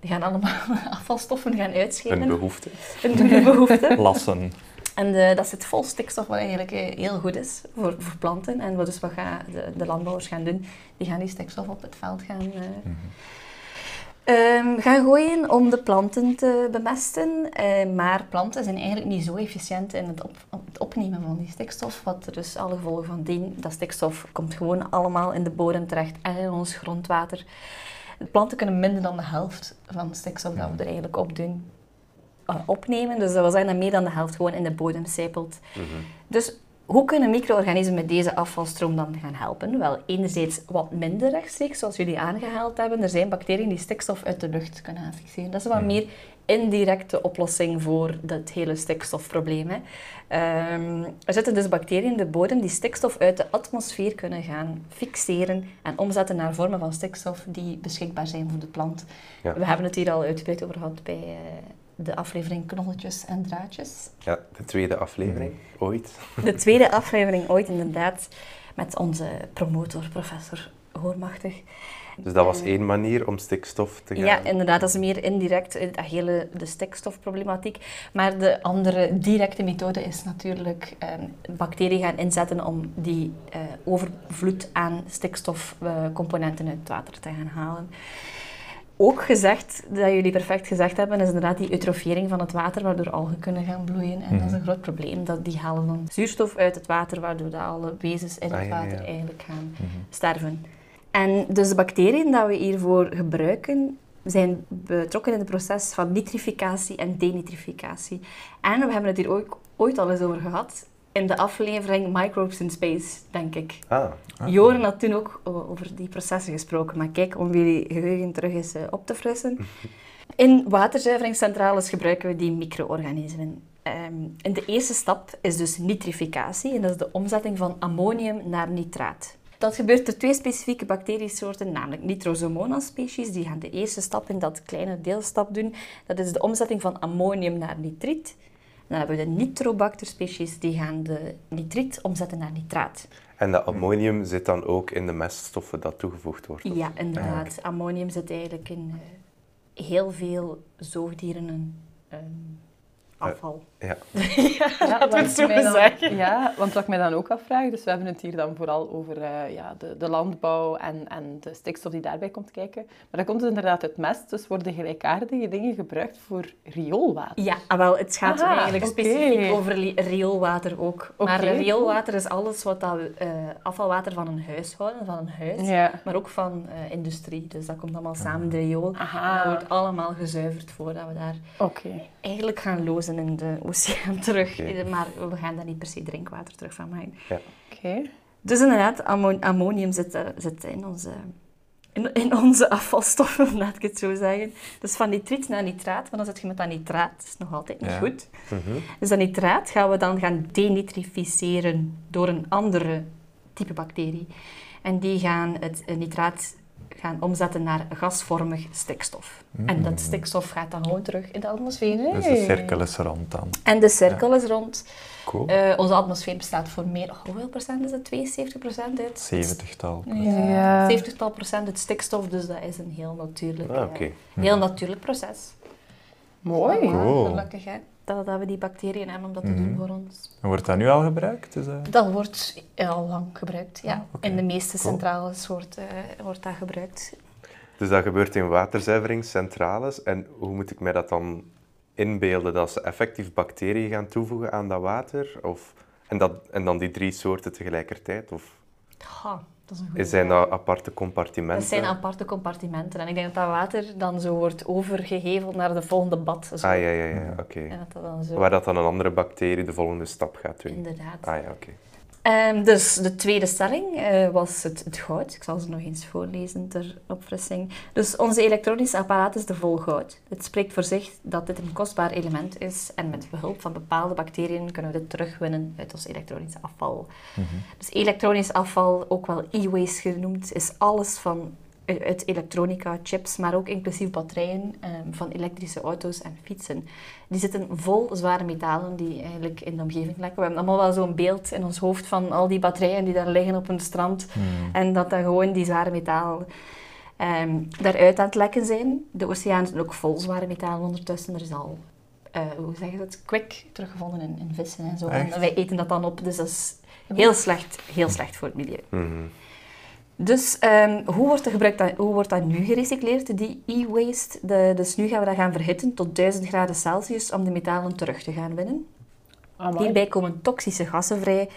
die 0.00 0.10
gaan 0.10 0.22
allemaal 0.22 0.54
afvalstoffen 0.90 1.56
gaan 1.56 1.70
Een 1.70 1.76
uitscheiden. 1.76 2.28
behoefte. 2.28 2.70
Een 3.02 3.44
behoefte. 3.44 3.96
Lassen. 4.02 4.52
En 4.94 5.14
eh, 5.14 5.36
dat 5.36 5.46
zit 5.46 5.64
vol 5.64 5.82
stikstof, 5.82 6.26
wat 6.26 6.38
eigenlijk 6.38 6.70
heel 6.70 7.18
goed 7.18 7.36
is 7.36 7.60
voor, 7.74 7.94
voor 7.98 8.16
planten. 8.16 8.60
En 8.60 8.76
wat, 8.76 8.86
dus 8.86 9.00
wat 9.00 9.12
gaan 9.12 9.38
de, 9.52 9.72
de 9.76 9.86
landbouwers 9.86 10.26
gaan 10.26 10.44
doen, 10.44 10.64
die 10.96 11.06
gaan 11.06 11.18
die 11.18 11.28
stikstof 11.28 11.68
op 11.68 11.82
het 11.82 11.96
veld 11.98 12.22
gaan, 12.22 12.52
eh, 12.52 12.90
ehm, 14.24 14.78
gaan 14.78 15.04
gooien 15.04 15.50
om 15.50 15.70
de 15.70 15.82
planten 15.82 16.36
te 16.36 16.68
bemesten. 16.72 17.52
Eh, 17.52 17.92
maar 17.94 18.24
planten 18.28 18.64
zijn 18.64 18.76
eigenlijk 18.76 19.06
niet 19.06 19.24
zo 19.24 19.36
efficiënt 19.36 19.94
in 19.94 20.04
het, 20.04 20.22
op, 20.22 20.36
het 20.64 20.78
opnemen 20.78 21.22
van 21.22 21.36
die 21.38 21.50
stikstof. 21.50 22.02
Wat 22.04 22.26
er 22.26 22.32
dus 22.32 22.56
alle 22.56 22.76
gevolgen 22.76 23.04
van 23.04 23.22
dien, 23.22 23.54
dat 23.56 23.72
stikstof 23.72 24.26
komt 24.32 24.54
gewoon 24.54 24.90
allemaal 24.90 25.32
in 25.32 25.44
de 25.44 25.50
bodem 25.50 25.86
terecht 25.86 26.16
en 26.22 26.36
in 26.36 26.50
ons 26.50 26.76
grondwater. 26.76 27.44
De 28.18 28.24
planten 28.24 28.56
kunnen 28.56 28.80
minder 28.80 29.02
dan 29.02 29.16
de 29.16 29.24
helft 29.24 29.76
van 29.86 30.08
de 30.08 30.14
stikstof 30.14 30.54
dat 30.54 30.68
we 30.70 30.76
er 30.76 30.84
eigenlijk 30.84 31.16
op 31.16 31.36
doen 31.36 31.64
uh, 32.46 32.56
opnemen. 32.66 33.18
Dus 33.18 33.32
dat 33.32 33.42
wil 33.42 33.50
zeggen 33.50 33.70
dat 33.70 33.78
meer 33.78 33.90
dan 33.90 34.04
de 34.04 34.10
helft 34.10 34.36
gewoon 34.36 34.52
in 34.52 34.62
de 34.62 34.70
bodem 34.70 35.04
sijpelt. 35.04 35.58
Mhm. 35.74 35.84
Dus 36.26 36.54
hoe 36.90 37.04
kunnen 37.04 37.30
micro-organismen 37.30 37.94
met 37.94 38.08
deze 38.08 38.36
afvalstroom 38.36 38.96
dan 38.96 39.16
gaan 39.22 39.34
helpen? 39.34 39.78
Wel, 39.78 39.98
enerzijds 40.06 40.60
wat 40.66 40.90
minder 40.90 41.30
rechtstreeks, 41.30 41.78
zoals 41.78 41.96
jullie 41.96 42.18
aangehaald 42.18 42.76
hebben. 42.76 43.02
Er 43.02 43.08
zijn 43.08 43.28
bacteriën 43.28 43.68
die 43.68 43.78
stikstof 43.78 44.24
uit 44.24 44.40
de 44.40 44.48
lucht 44.48 44.80
kunnen 44.80 45.02
gaan 45.02 45.14
fixeren. 45.14 45.50
Dat 45.50 45.60
is 45.60 45.66
een 45.66 45.72
wat 45.72 45.84
meer 45.84 46.04
indirecte 46.44 47.22
oplossing 47.22 47.82
voor 47.82 48.18
dat 48.22 48.50
hele 48.50 48.76
stikstofprobleem. 48.76 49.68
Hè. 49.68 49.78
Ehm, 50.28 51.02
er 51.24 51.32
zitten 51.32 51.54
dus 51.54 51.68
bacteriën 51.68 52.10
in 52.10 52.16
de 52.16 52.26
bodem 52.26 52.60
die 52.60 52.70
stikstof 52.70 53.18
uit 53.18 53.36
de 53.36 53.50
atmosfeer 53.50 54.14
kunnen 54.14 54.42
gaan 54.42 54.84
fixeren 54.88 55.64
en 55.82 55.98
omzetten 55.98 56.36
naar 56.36 56.54
vormen 56.54 56.78
van 56.78 56.92
stikstof 56.92 57.44
die 57.48 57.76
beschikbaar 57.76 58.26
zijn 58.26 58.50
voor 58.50 58.58
de 58.60 58.66
plant. 58.66 59.04
Ja. 59.42 59.54
We 59.54 59.64
hebben 59.64 59.86
het 59.86 59.94
hier 59.94 60.12
al 60.12 60.22
uitgebreid 60.22 60.62
over 60.62 60.74
gehad 60.74 61.02
bij 61.02 61.22
eh, 61.22 61.64
de 62.02 62.16
aflevering 62.16 62.66
Knolletjes 62.66 63.24
en 63.24 63.42
Draadjes. 63.42 64.10
Ja, 64.18 64.38
de 64.56 64.64
tweede 64.64 64.96
aflevering, 64.96 65.52
ooit. 65.78 66.18
De 66.44 66.54
tweede 66.64 66.90
aflevering 66.90 67.48
ooit 67.48 67.68
inderdaad 67.68 68.28
met 68.74 68.96
onze 68.98 69.28
promotor, 69.52 70.08
professor 70.12 70.70
Hoormachtig. 70.92 71.62
Dus 72.16 72.32
dat 72.32 72.44
was 72.44 72.62
één 72.62 72.86
manier 72.86 73.26
om 73.26 73.38
stikstof 73.38 74.00
te 74.04 74.14
gaan... 74.14 74.24
Ja, 74.24 74.44
inderdaad, 74.44 74.80
dat 74.80 74.88
is 74.88 74.96
meer 74.96 75.24
indirect 75.24 75.74
eh, 75.74 75.92
dat 75.92 76.04
hele, 76.04 76.48
de 76.52 76.66
stikstofproblematiek. 76.66 77.78
Maar 78.12 78.38
de 78.38 78.62
andere 78.62 79.18
directe 79.18 79.62
methode 79.62 80.02
is 80.02 80.24
natuurlijk 80.24 80.94
eh, 80.98 81.08
bacteriën 81.50 82.00
gaan 82.00 82.18
inzetten 82.18 82.66
om 82.66 82.92
die 82.94 83.32
eh, 83.50 83.60
overvloed 83.84 84.68
aan 84.72 85.04
stikstofcomponenten 85.08 86.66
uit 86.66 86.78
het 86.78 86.88
water 86.88 87.20
te 87.20 87.28
gaan 87.28 87.50
halen. 87.54 87.90
Ook 89.02 89.22
gezegd, 89.22 89.82
dat 89.88 90.12
jullie 90.12 90.32
perfect 90.32 90.66
gezegd 90.66 90.96
hebben, 90.96 91.20
is 91.20 91.26
inderdaad 91.26 91.58
die 91.58 91.72
eutrofiering 91.72 92.28
van 92.28 92.40
het 92.40 92.52
water, 92.52 92.82
waardoor 92.82 93.10
algen 93.10 93.38
kunnen 93.38 93.64
gaan 93.64 93.84
bloeien. 93.84 94.22
En 94.22 94.38
dat 94.38 94.46
is 94.46 94.52
een 94.52 94.62
groot 94.62 94.80
probleem, 94.80 95.24
dat 95.24 95.44
die 95.44 95.58
halen 95.58 95.86
dan 95.86 96.06
zuurstof 96.12 96.56
uit 96.56 96.74
het 96.74 96.86
water, 96.86 97.20
waardoor 97.20 97.50
dat 97.50 97.60
alle 97.60 97.94
wezens 98.00 98.38
in 98.38 98.52
Ah, 98.52 98.58
het 98.58 98.68
ja. 98.68 98.80
water 98.80 99.04
eigenlijk 99.04 99.42
gaan 99.46 99.74
sterven. 100.10 100.64
En 101.10 101.44
dus 101.48 101.68
de 101.68 101.74
bacteriën 101.74 102.32
die 102.32 102.40
we 102.46 102.54
hiervoor 102.54 103.06
gebruiken, 103.14 103.98
zijn 104.24 104.64
betrokken 104.68 105.32
in 105.32 105.38
het 105.38 105.48
proces 105.48 105.92
van 105.92 106.12
nitrificatie 106.12 106.96
en 106.96 107.16
denitrificatie. 107.16 108.20
En 108.60 108.80
we 108.80 108.92
hebben 108.92 109.10
het 109.10 109.16
hier 109.16 109.30
ook 109.30 109.60
ooit 109.76 109.98
al 109.98 110.10
eens 110.10 110.20
over 110.20 110.40
gehad, 110.40 110.86
in 111.12 111.26
de 111.26 111.36
aflevering 111.36 112.12
Microbes 112.12 112.60
in 112.60 112.70
Space, 112.70 113.18
denk 113.30 113.54
ik. 113.54 113.78
Ah, 113.88 114.12
Joren 114.46 114.82
had 114.82 115.00
toen 115.00 115.12
ook 115.12 115.40
over 115.44 115.94
die 115.94 116.08
processen 116.08 116.52
gesproken, 116.52 116.98
maar 116.98 117.08
kijk, 117.08 117.38
om 117.38 117.52
jullie 117.52 117.84
geheugen 117.88 118.32
terug 118.32 118.52
eens 118.52 118.74
eh, 118.74 118.82
op 118.90 119.06
te 119.06 119.14
frissen. 119.14 119.58
In 120.36 120.64
waterzuiveringscentrales 120.68 121.88
gebruiken 121.88 122.28
we 122.28 122.36
die 122.36 122.52
micro-organismen. 122.52 123.62
En 123.82 124.52
de 124.52 124.64
eerste 124.66 124.94
stap 124.94 125.38
is 125.40 125.56
dus 125.56 125.78
nitrificatie, 125.78 126.74
en 126.74 126.82
dat 126.82 126.90
is 126.90 126.96
de 126.96 127.08
omzetting 127.12 127.58
van 127.58 127.76
ammonium 127.78 128.48
naar 128.48 128.70
nitraat. 128.70 129.36
Dat 129.58 129.74
gebeurt 129.74 130.06
door 130.06 130.16
twee 130.16 130.34
specifieke 130.34 130.84
bacteriesoorten, 130.84 131.72
namelijk 131.72 132.02
Nitrosomonas-species. 132.02 133.32
Die 133.32 133.44
gaan 133.44 133.58
de 133.58 133.70
eerste 133.70 134.00
stap 134.00 134.30
in 134.30 134.38
dat 134.38 134.62
kleine 134.62 135.00
deelstap 135.00 135.54
doen. 135.54 135.74
Dat 136.06 136.18
is 136.18 136.32
de 136.32 136.40
omzetting 136.40 136.80
van 136.80 137.00
ammonium 137.00 137.58
naar 137.58 137.78
nitriet. 137.78 138.36
Dan 138.90 138.98
hebben 138.98 139.16
we 139.16 139.24
de 139.24 139.30
Nitrobacter-species, 139.30 140.58
die 140.58 140.76
gaan 140.78 141.02
de 141.02 141.34
nitriet 141.48 141.98
omzetten 142.02 142.38
naar 142.38 142.52
nitraat. 142.52 143.08
en 143.36 143.52
dat 143.52 143.66
ammonium 143.66 144.24
zit 144.24 144.44
dan 144.46 144.64
ook 144.64 144.90
in 144.90 145.06
de 145.06 145.12
meststoffen 145.12 145.80
dat 145.80 145.98
toegevoegd 145.98 146.46
wordt? 146.46 146.64
of- 146.64 146.76
Ja, 146.76 146.92
inderdaad. 146.94 147.58
Ammonium 147.62 148.10
zit 148.10 148.30
eigenlijk 148.30 148.68
in 148.68 148.92
eh, 149.74 149.84
heel 149.86 150.10
veel 150.12 150.62
zoogdieren 150.76 151.48
en 151.48 151.74
ehm, 153.20 153.30
afval. 153.30 153.62
Ja. 153.78 153.96
Ja, 154.58 154.68
Laten 154.88 155.10
we 155.10 155.16
het 155.16 155.30
zo 155.30 155.46
zeggen. 155.46 156.16
Ja, 156.16 156.52
want 156.56 156.72
wat 156.72 156.82
ik 156.82 156.88
mij 156.88 156.98
dan 156.98 157.12
ook 157.14 157.28
afvraag, 157.28 157.70
dus 157.70 157.84
we 157.84 157.90
hebben 157.90 158.08
het 158.08 158.20
hier 158.20 158.36
dan 158.36 158.56
vooral 158.56 158.90
over 158.92 159.22
eh, 159.22 159.54
ja, 159.54 159.74
de, 159.78 159.96
de 159.96 160.08
landbouw 160.08 160.76
en, 160.76 161.08
en 161.08 161.36
de 161.40 161.54
stikstof 161.54 161.92
die 161.92 162.00
daarbij 162.00 162.28
komt 162.28 162.50
kijken. 162.50 162.82
Maar 162.86 163.06
dat 163.10 163.24
komt 163.24 163.40
dus 163.40 163.48
inderdaad 163.48 163.82
uit 163.82 163.96
mest, 163.96 164.30
dus 164.30 164.46
worden 164.46 164.74
gelijkaardige 164.74 165.48
dingen 165.48 165.74
gebruikt 165.74 166.18
voor 166.26 166.44
rioolwater. 166.64 167.44
Ja, 167.44 167.56
ah, 167.66 167.78
wel, 167.78 167.96
het 167.98 168.16
gaat 168.16 168.40
Aha, 168.40 168.54
eigenlijk 168.54 168.86
specifiek 168.86 169.52
over 169.52 169.74
rioolwater 170.00 170.80
ook. 170.80 171.14
Maar 171.18 171.38
Oké, 171.40 171.50
rioolwater 171.50 172.14
is 172.14 172.28
alles 172.28 172.62
wat 172.62 172.80
dat, 172.80 172.98
eh, 173.18 173.28
afvalwater 173.62 174.12
van 174.12 174.26
een 174.28 174.44
huishouden, 174.46 175.06
van 175.06 175.18
een 175.18 175.28
huis, 175.38 175.68
Ja. 175.68 175.90
maar 176.04 176.14
ook 176.14 176.28
van 176.28 176.66
eh, 176.68 176.92
industrie. 176.92 177.46
Dus 177.48 177.66
dat 177.66 177.76
komt 177.76 177.92
allemaal 177.92 178.14
samen 178.14 178.42
in 178.42 178.48
de 178.48 178.58
riool. 178.58 178.94
Aha. 178.96 179.30
En 179.30 179.36
dat 179.36 179.52
wordt 179.52 179.68
allemaal 179.68 180.14
gezuiverd 180.18 180.70
voordat 180.70 181.06
we 181.08 181.14
daar 181.14 181.34
Oké. 181.58 181.88
eigenlijk 182.20 182.60
gaan 182.60 182.84
lozen 182.84 183.09
in 183.18 183.36
de 183.36 183.58
oceaan 183.62 184.18
terug. 184.28 184.58
Maar 184.88 185.06
we 185.28 185.36
gaan 185.36 185.56
daar 185.56 185.64
niet 185.64 185.78
per 185.78 185.88
se 185.88 186.02
drinkwater 186.02 186.54
terug 186.56 186.74
van 186.74 186.88
maken. 186.88 187.14
Oké. 187.72 188.02
Dus 188.40 188.60
inderdaad, 188.60 189.04
ammo- 189.04 189.38
ammonium 189.40 189.92
zit, 189.92 190.14
eh, 190.14 190.26
zit 190.36 190.64
in, 190.64 190.86
onze, 190.86 191.10
in, 191.92 192.12
in 192.12 192.36
onze 192.36 192.70
afvalstoffen, 192.70 193.56
laat 193.58 193.76
ik 193.76 193.82
het 193.82 193.98
zo 193.98 194.14
zeggen. 194.14 194.52
Dus 194.80 194.96
van 194.96 195.10
nitriet 195.10 195.48
naar 195.48 195.62
nitraat, 195.62 196.10
want 196.10 196.16
dan 196.16 196.24
zit 196.34 196.40
je 196.40 196.46
met 196.46 196.56
dat 196.56 196.68
nitraat. 196.68 197.12
Dat 197.16 197.26
is 197.26 197.36
nog 197.38 197.52
altijd 197.52 197.80
niet 197.80 197.90
Ja. 197.90 197.98
goed. 197.98 198.28
Mhm. 198.50 198.78
Dus 198.98 199.08
dat 199.08 199.18
nitraat 199.18 199.70
gaan 199.70 199.90
we 199.90 199.96
dan 199.96 200.18
gaan 200.18 200.46
denitrificeren 200.52 201.96
door 202.08 202.28
een 202.28 202.46
andere 202.48 203.04
type 203.52 203.72
bacterie. 203.72 204.26
En 204.82 204.98
die 204.98 205.18
gaan 205.18 205.56
het 205.60 205.82
eh, 205.86 205.96
nitraat 205.96 206.56
gaan 206.96 207.16
omzetten 207.20 207.62
naar 207.62 207.86
gasvormig 207.94 208.66
stikstof. 208.70 209.44
En 209.66 209.82
dat 209.82 210.00
stikstof 210.00 210.50
gaat 210.50 210.70
dan 210.70 210.84
gewoon 210.84 211.02
terug 211.02 211.30
in 211.30 211.40
de 211.40 211.48
atmosfeer. 211.48 212.12
Dus 212.12 212.24
de 212.24 212.44
cirkel 212.46 212.80
is 212.80 212.96
rond 212.96 213.30
dan. 213.30 213.48
En 213.62 213.80
de 213.80 213.88
cirkel 213.88 214.34
is 214.34 214.44
rond. 214.44 214.84
Cool. 215.24 215.46
Eh, 215.46 215.74
onze 215.76 215.94
atmosfeer 215.94 216.36
bestaat 216.36 216.68
voor 216.68 216.86
meer, 216.86 217.10
oh, 217.10 217.24
hoeveel 217.24 217.48
procent 217.48 217.84
is 217.84 217.90
het? 217.90 218.04
72 218.04 218.58
procent 218.60 219.00
uit? 219.00 219.30
70-tal. 219.34 220.02
Ja, 220.06 220.88
70 220.88 221.32
procent 221.32 221.66
uit 221.66 221.78
stikstof, 221.78 222.28
dus 222.28 222.46
dat 222.46 222.58
is 222.68 222.78
een 222.78 222.92
heel 222.96 223.14
natuurlijk, 223.14 223.70
Ah, 223.70 224.00
eh, 224.00 224.10
heel 224.34 224.58
natuurlijk 224.58 225.00
proces. 225.00 225.38
Mooi. 226.40 226.78
Cool. 226.78 227.24
Gelukkig, 227.24 227.64
hè. 227.64 227.78
Dat, 228.16 228.26
dat 228.26 228.38
we 228.38 228.46
die 228.46 228.58
bacteriën 228.58 229.08
hebben 229.08 229.28
om 229.28 229.34
dat 229.34 229.44
te 229.44 229.54
doen 229.54 229.68
Mhm. 229.70 229.76
voor 229.76 229.88
ons. 229.88 230.38
Wordt 230.40 230.66
dat 230.66 230.76
nu 230.76 230.88
al 230.88 231.02
gebruikt? 231.02 231.52
Dus, 231.52 231.66
eh, 231.66 231.74
Dat 231.90 232.12
wordt 232.12 232.64
al 232.76 233.06
lang 233.06 233.26
gebruikt, 233.32 233.80
ja. 233.82 233.92
Ah. 234.10 234.18
In 234.20 234.36
de 234.36 234.42
meeste 234.42 234.78
Cool. 234.78 234.90
centrales 234.92 235.46
wordt, 235.46 235.76
eh, 235.76 235.84
wordt 236.22 236.42
dat 236.42 236.54
gebruikt. 236.54 237.16
Dus 237.76 237.88
dat 237.88 238.02
gebeurt 238.02 238.36
in 238.36 238.48
waterzuiveringscentrales. 238.48 240.02
En 240.02 240.26
hoe 240.38 240.54
moet 240.54 240.70
ik 240.70 240.80
mij 240.80 240.92
dat 240.92 241.08
dan 241.08 241.44
inbeelden? 241.94 242.54
Dat 242.54 242.70
ze 242.70 242.80
effectief 242.80 243.32
bacteriën 243.34 243.90
gaan 243.90 244.06
toevoegen 244.06 244.52
aan 244.52 244.68
dat 244.68 244.80
water? 244.80 245.38
Of, 245.42 245.74
en, 246.08 246.18
dat, 246.18 246.32
en 246.50 246.64
dan 246.64 246.78
die 246.78 246.90
drie 246.90 247.10
soorten 247.12 247.52
tegelijkertijd? 247.52 248.32
Of 248.32 248.58
Ha, 249.22 249.42
dat 249.70 249.78
is 249.78 250.00
een 250.00 250.06
zijn 250.06 250.28
dat 250.28 250.50
aparte 250.50 250.94
compartimenten? 250.94 251.58
Dat 251.58 251.68
zijn 251.68 251.84
aparte 251.84 252.24
compartimenten. 252.24 253.00
En 253.00 253.08
ik 253.08 253.14
denk 253.14 253.26
dat 253.26 253.34
dat 253.34 253.46
water 253.46 253.84
dan 253.96 254.20
zo 254.20 254.34
wordt 254.34 254.66
overgeheveld 254.66 255.54
naar 255.54 255.74
de 255.74 255.82
volgende 255.82 256.16
bad. 256.16 256.46
Zo. 256.46 256.66
Ah, 256.66 256.80
ja, 256.80 256.88
ja, 256.88 257.04
ja, 257.04 257.34
oké. 257.38 257.60
En 257.60 257.78
dat 257.78 257.92
dat 257.92 258.02
dan 258.02 258.24
zo... 258.24 258.34
Waar 258.34 258.50
dat 258.50 258.64
dan 258.64 258.76
een 258.76 258.84
andere 258.84 259.10
bacterie 259.10 259.64
de 259.64 259.72
volgende 259.72 260.04
stap 260.04 260.36
gaat 260.36 260.62
doen. 260.62 260.72
Inderdaad. 260.72 261.18
Ah 261.20 261.42
ja, 261.42 261.50
oké. 261.50 261.70
Ehm, 262.22 262.64
dus 262.64 262.94
de 262.94 263.14
tweede 263.14 263.46
stelling 263.46 263.96
eh, 263.96 264.28
was 264.28 264.62
het, 264.62 264.84
het 264.84 264.96
goud. 264.96 265.34
Ik 265.34 265.42
zal 265.42 265.58
ze 265.58 265.68
nog 265.68 265.80
eens 265.80 266.06
voorlezen 266.06 266.68
ter 266.68 266.98
opfrissing. 267.06 267.72
Dus 267.92 268.16
onze 268.16 268.42
elektronische 268.42 268.98
apparaat 268.98 269.36
is 269.36 269.48
er 269.48 269.56
vol 269.56 269.76
goud. 269.76 270.20
Het 270.28 270.44
spreekt 270.44 270.72
voor 270.72 270.84
zich 270.84 271.10
dat 271.22 271.46
dit 271.46 271.58
een 271.58 271.72
kostbaar 271.72 272.10
element 272.10 272.60
is 272.60 272.90
en 272.94 273.10
met 273.10 273.30
behulp 273.30 273.60
van 273.60 273.72
bepaalde 273.72 274.14
bacteriën 274.14 274.70
kunnen 274.70 274.92
we 274.92 274.98
dit 274.98 275.10
terugwinnen 275.10 275.74
uit 275.76 275.92
ons 275.92 276.06
elektronisch 276.06 276.54
afval. 276.60 277.06
Dus 277.78 277.90
elektronisch 277.90 278.52
afval, 278.52 279.04
ook 279.08 279.26
wel 279.26 279.44
e-waste 279.50 280.00
genoemd, 280.00 280.52
is 280.52 280.72
alles 280.78 281.18
van 281.18 281.56
uit 281.98 282.28
elektronica, 282.28 282.98
chips, 283.02 283.36
maar 283.36 283.54
ook 283.54 283.68
inclusief 283.68 284.10
batterijen 284.10 284.74
ehm, 284.80 284.92
van 285.10 285.28
elektrische 285.28 285.80
auto's 285.80 286.22
en 286.22 286.38
fietsen. 286.42 286.88
Die 287.28 287.40
zitten 287.40 287.68
vol 287.70 288.08
zware 288.12 288.44
metalen 288.44 288.96
die 288.96 289.22
eigenlijk 289.22 289.60
in 289.60 289.76
de 289.76 289.82
omgeving 289.82 290.16
lekken. 290.16 290.36
We 290.36 290.42
hebben 290.42 290.58
allemaal 290.58 290.78
wel 290.78 290.92
zo'n 290.92 291.14
beeld 291.14 291.52
in 291.52 291.64
ons 291.64 291.78
hoofd 291.78 292.06
van 292.06 292.32
al 292.32 292.48
die 292.48 292.58
batterijen 292.58 293.04
die 293.04 293.14
daar 293.14 293.28
liggen 293.28 293.54
op 293.54 293.68
een 293.68 293.80
strand. 293.80 294.26
hmm. 294.32 294.70
En 294.72 294.92
dat 294.92 295.10
dan 295.10 295.22
gewoon 295.22 295.52
die 295.52 295.64
zware 295.64 295.90
metalen 295.90 296.46
ehm, 297.16 297.54
daaruit 297.80 298.18
aan 298.18 298.26
het 298.26 298.34
lekken 298.34 298.64
zijn. 298.64 299.04
De 299.10 299.28
oceaan 299.28 299.62
is 299.62 299.74
ook 299.74 299.92
vol 299.92 300.18
zware 300.18 300.46
metalen 300.46 300.86
ondertussen. 300.86 301.34
Er 301.34 301.40
is 301.40 301.52
al, 301.52 301.78
eh, 302.30 302.42
hoe 302.56 302.74
zeg 302.78 302.90
je 302.90 302.98
dat, 302.98 303.22
kwik 303.24 303.64
teruggevonden 303.72 304.20
in, 304.20 304.36
in 304.38 304.54
vissen 304.54 304.84
en 304.84 304.98
zo. 304.98 305.08
Echt? 305.08 305.34
En 305.34 305.40
wij 305.40 305.54
eten 305.54 305.76
dat 305.76 305.88
dan 305.88 306.04
op, 306.04 306.24
dus 306.24 306.36
dat 306.36 306.46
is 306.46 306.74
heel 307.14 307.34
slecht, 307.34 307.78
heel 307.92 308.08
slecht 308.08 308.36
voor 308.36 308.48
het 308.48 308.56
milieu. 308.56 308.80
Mhm. 308.88 309.22
Dus 310.22 310.58
ehm, 310.58 311.02
hoe, 311.04 311.26
wordt 311.26 311.44
dat 311.44 311.52
gebruikt, 311.52 311.78
dan- 311.78 311.92
hoe 311.96 312.12
wordt 312.12 312.28
dat 312.28 312.44
nu 312.44 312.64
gerecycleerd, 312.64 313.36
die 313.38 313.62
e-waste? 313.66 314.38
De- 314.42 314.72
Dus 314.76 314.96
nu 314.96 315.08
gaan 315.08 315.20
we 315.20 315.26
dat 315.26 315.34
gaan 315.34 315.52
verhitten 315.52 315.94
tot 315.94 316.14
1000 316.16 316.46
graden 316.48 316.74
Celsius 316.74 317.32
om 317.32 317.44
de 317.44 317.50
metalen 317.50 317.96
terug 317.96 318.22
te 318.22 318.32
gaan 318.32 318.54
winnen. 318.54 318.86
Amai. 319.56 319.82
Hierbij 319.84 320.06
komen 320.06 320.38
toxische 320.42 320.86
gassen 320.86 321.20
vrij. 321.20 321.48